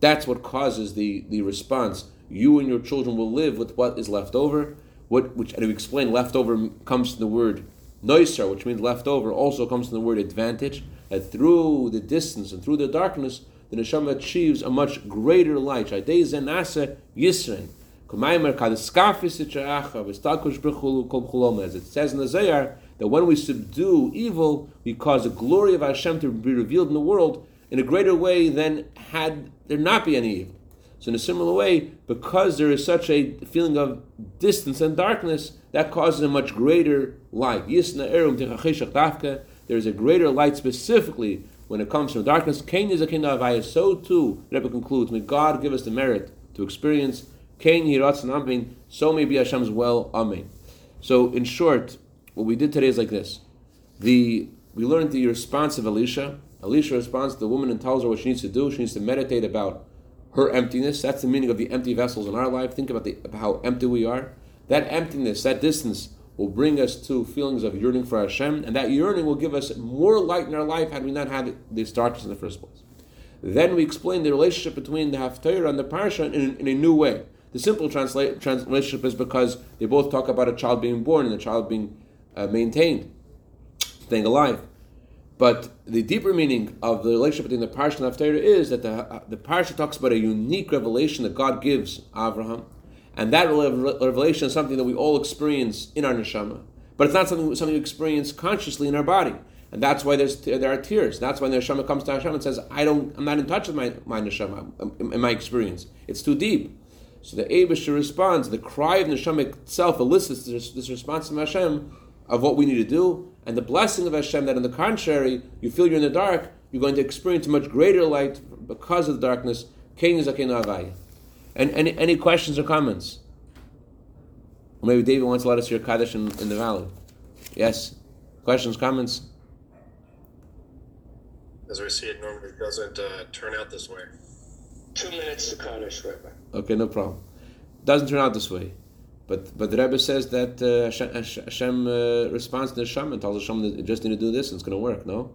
that's 0.00 0.26
what 0.26 0.42
causes 0.42 0.94
the 0.94 1.24
the 1.28 1.42
response 1.42 2.06
you 2.30 2.58
and 2.58 2.68
your 2.68 2.78
children 2.78 3.16
will 3.16 3.32
live 3.32 3.58
with 3.58 3.76
what 3.76 3.98
is 3.98 4.08
left 4.08 4.34
over. 4.34 4.76
What, 5.08 5.36
which, 5.36 5.52
and 5.54 5.66
we 5.66 5.72
explain, 5.72 6.12
leftover 6.12 6.68
comes 6.84 7.10
from 7.10 7.20
the 7.20 7.26
word 7.26 7.64
noiser, 8.02 8.48
which 8.48 8.64
means 8.64 8.80
leftover, 8.80 9.32
also 9.32 9.66
comes 9.66 9.88
from 9.88 9.98
the 9.98 10.04
word 10.04 10.18
advantage. 10.18 10.84
That 11.08 11.32
through 11.32 11.90
the 11.90 11.98
distance 11.98 12.52
and 12.52 12.62
through 12.62 12.76
the 12.76 12.86
darkness, 12.86 13.40
the 13.70 13.76
neshama 13.76 14.12
achieves 14.12 14.62
a 14.62 14.70
much 14.70 15.08
greater 15.08 15.58
light. 15.58 15.92
As 15.92 16.00
it 16.00 16.06
says 21.82 22.12
in 22.12 22.18
the 22.18 22.28
Zohar, 22.28 22.78
that 23.00 23.08
when 23.08 23.26
we 23.26 23.34
subdue 23.34 24.12
evil, 24.14 24.70
we 24.84 24.92
cause 24.92 25.24
the 25.24 25.30
glory 25.30 25.74
of 25.74 25.80
Hashem 25.80 26.20
to 26.20 26.30
be 26.30 26.52
revealed 26.52 26.88
in 26.88 26.94
the 26.94 27.00
world 27.00 27.48
in 27.70 27.78
a 27.78 27.82
greater 27.82 28.14
way 28.14 28.50
than 28.50 28.84
had 29.10 29.50
there 29.68 29.78
not 29.78 30.04
be 30.04 30.16
any 30.16 30.36
evil. 30.36 30.54
So 30.98 31.08
in 31.08 31.14
a 31.14 31.18
similar 31.18 31.54
way, 31.54 31.92
because 32.06 32.58
there 32.58 32.70
is 32.70 32.84
such 32.84 33.08
a 33.08 33.32
feeling 33.46 33.78
of 33.78 34.02
distance 34.38 34.82
and 34.82 34.94
darkness, 34.98 35.52
that 35.72 35.90
causes 35.90 36.20
a 36.20 36.28
much 36.28 36.54
greater 36.54 37.14
light. 37.32 37.66
There 37.68 37.78
is 37.78 37.96
a 39.86 39.92
greater 39.92 40.28
light 40.28 40.56
specifically 40.58 41.44
when 41.68 41.80
it 41.80 41.88
comes 41.88 42.12
from 42.12 42.24
darkness. 42.24 42.60
Is 42.60 43.00
of. 43.00 43.64
So 43.64 43.94
too, 43.94 44.44
Rebbe 44.50 44.68
concludes, 44.68 45.10
may 45.10 45.20
God 45.20 45.62
give 45.62 45.72
us 45.72 45.84
the 45.84 45.90
merit 45.90 46.32
to 46.54 46.62
experience 46.62 47.24
Cain 47.58 47.86
hiratz 47.86 48.22
and. 48.22 48.76
So 48.90 49.14
may 49.14 49.24
be 49.24 49.36
Hashem's 49.36 49.70
well. 49.70 50.10
Amen. 50.12 50.50
So 51.00 51.32
in 51.32 51.44
short, 51.44 51.96
what 52.34 52.44
we 52.44 52.56
did 52.56 52.72
today 52.72 52.88
is 52.88 52.98
like 52.98 53.10
this: 53.10 53.40
the 53.98 54.48
we 54.74 54.84
learned 54.84 55.12
the 55.12 55.26
response 55.26 55.78
of 55.78 55.86
Elisha. 55.86 56.38
Elisha 56.62 56.94
responds 56.94 57.34
to 57.34 57.40
the 57.40 57.48
woman 57.48 57.70
and 57.70 57.80
tells 57.80 58.02
her 58.02 58.08
what 58.08 58.18
she 58.18 58.28
needs 58.28 58.42
to 58.42 58.48
do. 58.48 58.70
She 58.70 58.78
needs 58.78 58.92
to 58.94 59.00
meditate 59.00 59.44
about 59.44 59.86
her 60.34 60.50
emptiness. 60.50 61.02
That's 61.02 61.22
the 61.22 61.28
meaning 61.28 61.50
of 61.50 61.58
the 61.58 61.70
empty 61.70 61.94
vessels 61.94 62.26
in 62.26 62.34
our 62.34 62.48
life. 62.48 62.74
Think 62.74 62.90
about, 62.90 63.04
the, 63.04 63.16
about 63.24 63.40
how 63.40 63.60
empty 63.64 63.86
we 63.86 64.04
are. 64.04 64.32
That 64.68 64.86
emptiness, 64.92 65.42
that 65.42 65.60
distance, 65.60 66.10
will 66.36 66.48
bring 66.48 66.80
us 66.80 66.96
to 67.06 67.24
feelings 67.24 67.64
of 67.64 67.80
yearning 67.80 68.04
for 68.04 68.20
Hashem, 68.20 68.64
and 68.64 68.74
that 68.76 68.90
yearning 68.90 69.26
will 69.26 69.34
give 69.34 69.54
us 69.54 69.76
more 69.76 70.20
light 70.20 70.46
in 70.46 70.54
our 70.54 70.64
life 70.64 70.90
had 70.90 71.04
we 71.04 71.10
not 71.10 71.28
had 71.28 71.56
this 71.70 71.92
darkness 71.92 72.24
in 72.24 72.30
the 72.30 72.36
first 72.36 72.60
place. 72.60 72.82
Then 73.42 73.74
we 73.74 73.82
explain 73.82 74.22
the 74.22 74.30
relationship 74.30 74.74
between 74.74 75.10
the 75.10 75.18
Haftarah 75.18 75.68
and 75.68 75.78
the 75.78 75.84
Parsha 75.84 76.32
in, 76.32 76.56
in, 76.56 76.68
a 76.68 76.74
new 76.74 76.94
way. 76.94 77.24
The 77.52 77.58
simple 77.58 77.90
translate, 77.90 78.44
relationship 78.44 79.04
is 79.04 79.14
because 79.14 79.58
they 79.78 79.86
both 79.86 80.10
talk 80.10 80.28
about 80.28 80.48
a 80.48 80.54
child 80.54 80.80
being 80.80 81.02
born 81.02 81.26
and 81.26 81.34
a 81.34 81.38
child 81.38 81.68
being 81.68 81.96
uh, 82.36 82.46
maintained, 82.46 83.12
staying 83.78 84.26
alive. 84.26 84.60
But 85.40 85.70
the 85.86 86.02
deeper 86.02 86.34
meaning 86.34 86.76
of 86.82 87.02
the 87.02 87.10
relationship 87.10 87.50
between 87.50 87.60
the 87.60 87.74
parsha 87.74 88.00
and 88.00 88.14
Haftarah 88.14 88.38
is 88.38 88.68
that 88.68 88.82
the, 88.82 88.90
uh, 88.90 89.20
the 89.26 89.38
parsha 89.38 89.74
talks 89.74 89.96
about 89.96 90.12
a 90.12 90.18
unique 90.18 90.70
revelation 90.70 91.24
that 91.24 91.34
God 91.34 91.62
gives 91.62 92.02
Abraham, 92.14 92.66
and 93.16 93.32
that 93.32 93.48
revelation 93.48 94.48
is 94.48 94.52
something 94.52 94.76
that 94.76 94.84
we 94.84 94.92
all 94.92 95.18
experience 95.18 95.92
in 95.94 96.04
our 96.04 96.12
neshama. 96.12 96.60
But 96.98 97.06
it's 97.06 97.14
not 97.14 97.28
something 97.30 97.54
something 97.54 97.74
we 97.74 97.80
experience 97.80 98.32
consciously 98.32 98.86
in 98.86 98.94
our 98.94 99.02
body, 99.02 99.34
and 99.72 99.82
that's 99.82 100.04
why 100.04 100.16
there's 100.16 100.36
there 100.42 100.70
are 100.70 100.76
tears. 100.76 101.18
That's 101.18 101.40
why 101.40 101.48
the 101.48 101.56
neshama 101.56 101.86
comes 101.86 102.04
to 102.04 102.12
Hashem 102.12 102.34
and 102.34 102.42
says, 102.42 102.60
"I 102.70 102.84
don't, 102.84 103.16
I'm 103.16 103.24
not 103.24 103.38
in 103.38 103.46
touch 103.46 103.66
with 103.66 103.76
my 103.76 103.94
my 104.04 104.20
neshama 104.20 105.00
in, 105.00 105.10
in 105.14 105.20
my 105.22 105.30
experience. 105.30 105.86
It's 106.06 106.20
too 106.20 106.34
deep." 106.34 106.78
So 107.22 107.36
the 107.36 107.44
Abisha 107.44 107.94
responds. 107.94 108.50
The 108.50 108.58
cry 108.58 108.98
of 108.98 109.08
neshama 109.08 109.46
itself 109.46 109.98
elicits 110.00 110.44
this, 110.44 110.70
this 110.72 110.90
response 110.90 111.28
from 111.28 111.38
Hashem 111.38 111.96
of 112.30 112.40
what 112.42 112.56
we 112.56 112.64
need 112.64 112.76
to 112.76 112.84
do, 112.84 113.30
and 113.44 113.56
the 113.56 113.62
blessing 113.62 114.06
of 114.06 114.12
Hashem 114.14 114.46
that, 114.46 114.56
on 114.56 114.62
the 114.62 114.68
contrary, 114.68 115.42
you 115.60 115.70
feel 115.70 115.86
you're 115.86 115.96
in 115.96 116.02
the 116.02 116.08
dark, 116.08 116.52
you're 116.70 116.80
going 116.80 116.94
to 116.94 117.00
experience 117.00 117.46
much 117.48 117.68
greater 117.68 118.04
light 118.04 118.40
because 118.66 119.08
of 119.08 119.20
the 119.20 119.26
darkness. 119.26 119.66
And 120.00 121.70
any, 121.72 121.98
any 121.98 122.16
questions 122.16 122.58
or 122.58 122.62
comments? 122.62 123.18
Or 124.80 124.86
maybe 124.86 125.02
David 125.02 125.24
wants 125.24 125.42
to 125.42 125.48
let 125.48 125.58
us 125.58 125.68
hear 125.68 125.80
Kaddish 125.80 126.14
in, 126.14 126.30
in 126.38 126.48
the 126.48 126.56
valley. 126.56 126.86
Yes? 127.54 127.96
Questions, 128.44 128.76
comments? 128.76 129.22
As 131.68 131.80
we 131.80 131.90
see 131.90 132.06
it 132.06 132.20
normally 132.20 132.52
doesn't 132.58 132.98
uh, 132.98 133.24
turn 133.32 133.54
out 133.54 133.70
this 133.70 133.90
way. 133.90 134.02
Two 134.94 135.10
minutes 135.10 135.50
to 135.50 135.56
Kaddish, 135.56 136.04
Rabbi. 136.04 136.28
Okay, 136.54 136.76
no 136.76 136.86
problem. 136.86 137.20
Doesn't 137.84 138.08
turn 138.08 138.18
out 138.18 138.32
this 138.34 138.50
way. 138.50 138.72
But 139.30 139.56
but 139.56 139.70
the 139.70 139.76
Rebbe 139.76 139.96
says 139.96 140.28
that 140.30 140.60
uh, 140.60 140.86
Hashem, 140.86 141.44
Hashem 141.44 141.86
uh, 141.86 142.32
responds 142.32 142.72
to 142.72 142.74
the 142.74 142.80
Hashem 142.80 143.12
and 143.12 143.22
tells 143.22 143.40
Hashem 143.40 143.62
that 143.62 143.76
you 143.76 143.84
just 143.84 144.02
need 144.02 144.10
to 144.10 144.16
do 144.16 144.32
this 144.32 144.50
and 144.50 144.56
it's 144.56 144.64
going 144.64 144.76
to 144.76 144.82
work. 144.82 145.06
No. 145.06 145.30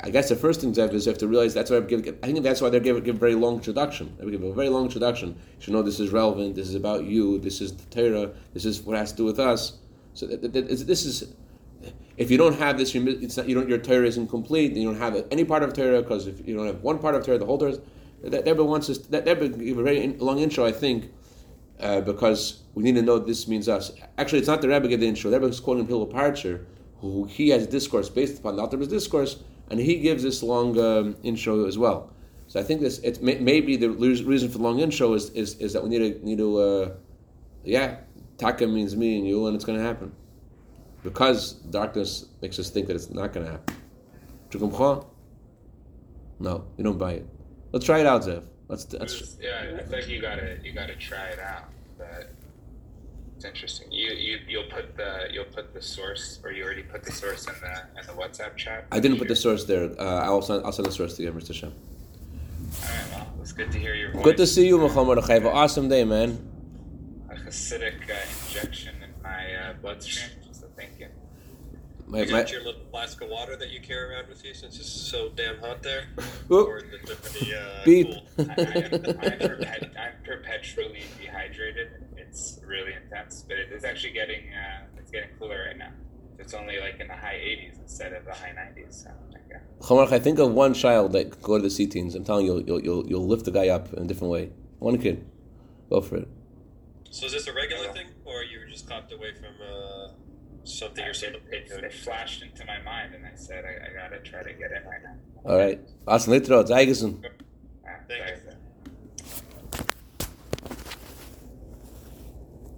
I 0.00 0.08
guess 0.08 0.30
the 0.30 0.36
first 0.36 0.62
thing 0.62 0.74
have 0.74 0.94
is 0.94 1.04
you 1.04 1.10
have 1.10 1.18
to 1.18 1.28
realize 1.28 1.52
that's 1.52 1.70
why 1.70 1.76
I 1.76 1.80
give. 1.80 2.18
I 2.22 2.32
think 2.32 2.42
that's 2.42 2.62
why 2.62 2.70
they 2.70 2.80
give, 2.80 3.04
give 3.04 3.16
a 3.16 3.18
very 3.18 3.34
long 3.34 3.56
introduction. 3.56 4.16
They 4.18 4.30
give 4.30 4.42
a 4.42 4.54
very 4.54 4.70
long 4.70 4.84
introduction. 4.84 5.28
You 5.28 5.62
should 5.62 5.74
know 5.74 5.82
this 5.82 6.00
is 6.00 6.08
relevant. 6.08 6.54
This 6.54 6.70
is 6.70 6.76
about 6.76 7.04
you. 7.04 7.38
This 7.38 7.60
is 7.60 7.76
the 7.76 7.84
Torah. 7.94 8.32
This 8.54 8.64
is 8.64 8.80
what 8.80 8.96
has 8.96 9.10
to 9.10 9.18
do 9.18 9.24
with 9.26 9.38
us. 9.38 9.76
So 10.14 10.26
that, 10.28 10.40
that, 10.40 10.52
that, 10.54 10.86
this 10.86 11.04
is. 11.04 11.34
If 12.16 12.30
you 12.30 12.38
don't 12.38 12.58
have 12.58 12.78
this, 12.78 12.94
not, 12.94 13.46
you 13.46 13.54
don't, 13.54 13.68
your 13.68 13.76
Torah 13.76 14.06
is 14.06 14.16
incomplete. 14.16 14.72
You 14.72 14.86
don't 14.86 14.98
have 14.98 15.26
any 15.30 15.44
part 15.44 15.62
of 15.62 15.74
Torah 15.74 16.00
because 16.00 16.26
if 16.26 16.48
you 16.48 16.56
don't 16.56 16.66
have 16.66 16.80
one 16.80 16.98
part 17.00 17.14
of 17.14 17.26
Torah, 17.26 17.36
the 17.36 17.44
whole 17.44 17.58
Torah. 17.58 17.76
That 18.30 18.46
Rebbe 18.46 18.64
wants 18.64 18.90
us. 18.90 18.98
That 18.98 19.26
Rebbe 19.26 19.48
give 19.48 19.78
a 19.78 19.82
very 19.82 20.08
long 20.18 20.38
intro, 20.38 20.64
I 20.64 20.72
think, 20.72 21.12
uh, 21.80 22.00
because 22.00 22.62
we 22.74 22.82
need 22.82 22.94
to 22.96 23.02
know 23.02 23.18
this 23.18 23.48
means 23.48 23.68
us. 23.68 23.92
Actually, 24.18 24.40
it's 24.40 24.48
not 24.48 24.62
the 24.62 24.68
Rebbe 24.68 24.88
give 24.88 25.00
the 25.00 25.08
intro. 25.08 25.30
The 25.30 25.40
Rebbe 25.40 25.50
is 25.50 25.60
quoting 25.60 25.86
Hillel 25.86 26.06
Paritcher, 26.06 26.64
who 27.00 27.24
he 27.24 27.50
has 27.50 27.64
a 27.64 27.66
discourse 27.66 28.08
based 28.08 28.38
upon 28.38 28.56
the 28.56 28.62
Alter's 28.62 28.88
discourse, 28.88 29.42
and 29.70 29.80
he 29.80 29.98
gives 29.98 30.22
this 30.22 30.42
long 30.42 30.78
um, 30.78 31.16
intro 31.22 31.66
as 31.66 31.78
well. 31.78 32.12
So 32.48 32.60
I 32.60 32.62
think 32.62 32.80
this 32.80 32.98
it 33.00 33.22
may, 33.22 33.38
maybe 33.38 33.76
the 33.76 33.90
reason 33.90 34.48
for 34.48 34.58
the 34.58 34.64
long 34.64 34.78
intro 34.78 35.14
is, 35.14 35.30
is, 35.30 35.56
is 35.58 35.72
that 35.72 35.82
we 35.82 35.88
need 35.88 35.98
to 35.98 36.24
need 36.24 36.38
to 36.38 36.58
uh, 36.58 36.94
yeah 37.64 37.96
taka 38.38 38.66
means 38.66 38.96
me 38.96 39.18
and 39.18 39.26
you 39.26 39.46
and 39.46 39.56
it's 39.56 39.64
going 39.64 39.78
to 39.78 39.84
happen 39.84 40.12
because 41.02 41.52
darkness 41.70 42.26
makes 42.42 42.58
us 42.58 42.70
think 42.70 42.86
that 42.86 42.96
it's 42.96 43.10
not 43.10 43.32
going 43.32 43.46
to 43.46 43.52
happen. 43.52 43.76
No, 46.38 46.64
you 46.76 46.84
don't 46.84 46.98
buy 46.98 47.12
it. 47.14 47.26
Let's 47.76 47.84
try 47.84 48.00
it 48.00 48.06
out, 48.06 48.22
Zev. 48.22 48.42
Let's. 48.68 48.90
let's 48.94 49.36
yeah, 49.38 49.76
I 49.78 49.82
think 49.82 50.08
you 50.08 50.18
gotta 50.18 50.56
you 50.64 50.72
gotta 50.72 50.96
try 50.96 51.26
it 51.26 51.38
out. 51.38 51.64
But 51.98 52.30
it's 53.36 53.44
interesting. 53.44 53.92
You 53.92 54.12
you 54.14 54.38
you'll 54.48 54.70
put 54.70 54.96
the 54.96 55.28
you'll 55.30 55.52
put 55.56 55.74
the 55.74 55.82
source, 55.82 56.40
or 56.42 56.52
you 56.52 56.64
already 56.64 56.84
put 56.84 57.04
the 57.04 57.12
source 57.12 57.46
in 57.46 57.52
the 57.60 58.00
in 58.00 58.06
the 58.06 58.14
WhatsApp 58.14 58.56
chat. 58.56 58.86
I 58.90 58.98
didn't 58.98 59.18
put 59.18 59.28
the 59.28 59.36
source 59.36 59.64
there. 59.64 59.90
Uh, 60.00 60.24
I'll 60.24 60.40
send 60.40 60.64
I'll 60.64 60.72
send 60.72 60.86
the 60.86 60.90
source 60.90 61.18
to 61.18 61.22
you, 61.22 61.32
Mr. 61.32 61.52
Shem. 61.52 61.74
All 61.74 62.88
right, 62.88 63.10
well, 63.12 63.28
it's 63.42 63.52
good 63.52 63.70
to 63.72 63.78
hear 63.78 63.94
your 63.94 64.12
voice. 64.12 64.24
Good 64.24 64.38
to 64.38 64.46
see 64.46 64.66
you, 64.66 64.78
Muhammad. 64.78 65.18
Have 65.18 65.44
an 65.44 65.52
awesome 65.52 65.90
day, 65.90 66.04
man. 66.04 66.30
A 67.28 67.34
Hasidic 67.34 68.08
uh, 68.08 68.14
injection 68.46 68.94
in 69.02 69.10
my 69.22 69.54
uh, 69.54 69.74
bloodstream. 69.82 70.30
My, 70.78 70.84
you 70.98 71.08
got 72.10 72.30
my, 72.30 72.46
your 72.46 72.62
little 72.62 72.80
flask 72.90 73.20
of 73.22 73.28
water 73.28 73.56
that 73.56 73.70
you 73.70 73.80
carry 73.80 74.14
around 74.14 74.28
with 74.28 74.44
you 74.44 74.54
since 74.54 74.78
it's 74.78 74.88
so 74.88 75.30
damn 75.34 75.58
hot 75.58 75.82
there? 75.82 76.04
or 76.50 76.82
the, 76.82 77.58
uh, 77.58 77.82
beep. 77.84 78.08
Cool? 78.08 78.46
I, 78.50 80.06
am 80.06 80.12
perpetually 80.24 81.02
dehydrated. 81.20 81.88
It's 82.16 82.60
really 82.64 82.92
intense, 82.92 83.44
but 83.46 83.58
it 83.58 83.72
is 83.72 83.84
actually 83.84 84.12
getting 84.12 84.44
uh, 84.52 84.84
it's 84.96 85.10
getting 85.10 85.30
cooler 85.38 85.66
right 85.66 85.78
now. 85.78 85.90
It's 86.38 86.54
only 86.54 86.78
like 86.78 87.00
in 87.00 87.08
the 87.08 87.16
high 87.16 87.34
80s 87.34 87.80
instead 87.80 88.12
of 88.12 88.24
the 88.24 88.32
high 88.32 88.54
90s. 88.56 89.06
So, 89.80 89.98
I 89.98 90.18
think 90.18 90.38
of 90.38 90.52
one 90.52 90.74
child 90.74 91.12
that 91.12 91.30
could 91.30 91.42
go 91.42 91.56
to 91.56 91.62
the 91.62 91.70
C 91.70 91.86
teens. 91.86 92.14
I'm 92.14 92.24
telling 92.24 92.46
you, 92.46 92.62
you'll, 92.66 92.80
you'll, 92.80 93.06
you'll 93.06 93.26
lift 93.26 93.44
the 93.46 93.50
guy 93.50 93.68
up 93.68 93.92
in 93.94 94.02
a 94.02 94.06
different 94.06 94.32
way. 94.32 94.50
One 94.78 94.98
kid. 94.98 95.24
Go 95.88 96.00
for 96.00 96.16
it. 96.16 96.28
So 97.10 97.26
is 97.26 97.32
this 97.32 97.46
a 97.46 97.52
regular 97.52 97.92
thing, 97.92 98.08
or 98.24 98.42
you 98.42 98.58
were 98.58 98.66
just 98.66 98.88
popped 98.88 99.12
away 99.12 99.32
from 99.34 99.54
uh, 99.62 100.08
something 100.66 101.04
or 101.04 101.14
something. 101.14 101.40
It, 101.50 101.70
it, 101.70 101.92
flashed 101.92 102.42
into 102.42 102.64
my 102.64 102.80
mind, 102.82 103.14
and 103.14 103.24
I 103.24 103.34
said, 103.34 103.64
I, 103.64 103.90
I 103.90 103.92
gotta 103.92 104.20
try 104.20 104.42
to 104.42 104.52
get 104.52 104.72
in 104.72 104.84
right 104.84 105.02
now. 105.02 105.16
All 105.44 105.58
right. 105.58 105.80
Awesome. 106.06 106.32
Later, 106.32 106.54
Thank 108.08 108.44
you. 108.44 108.52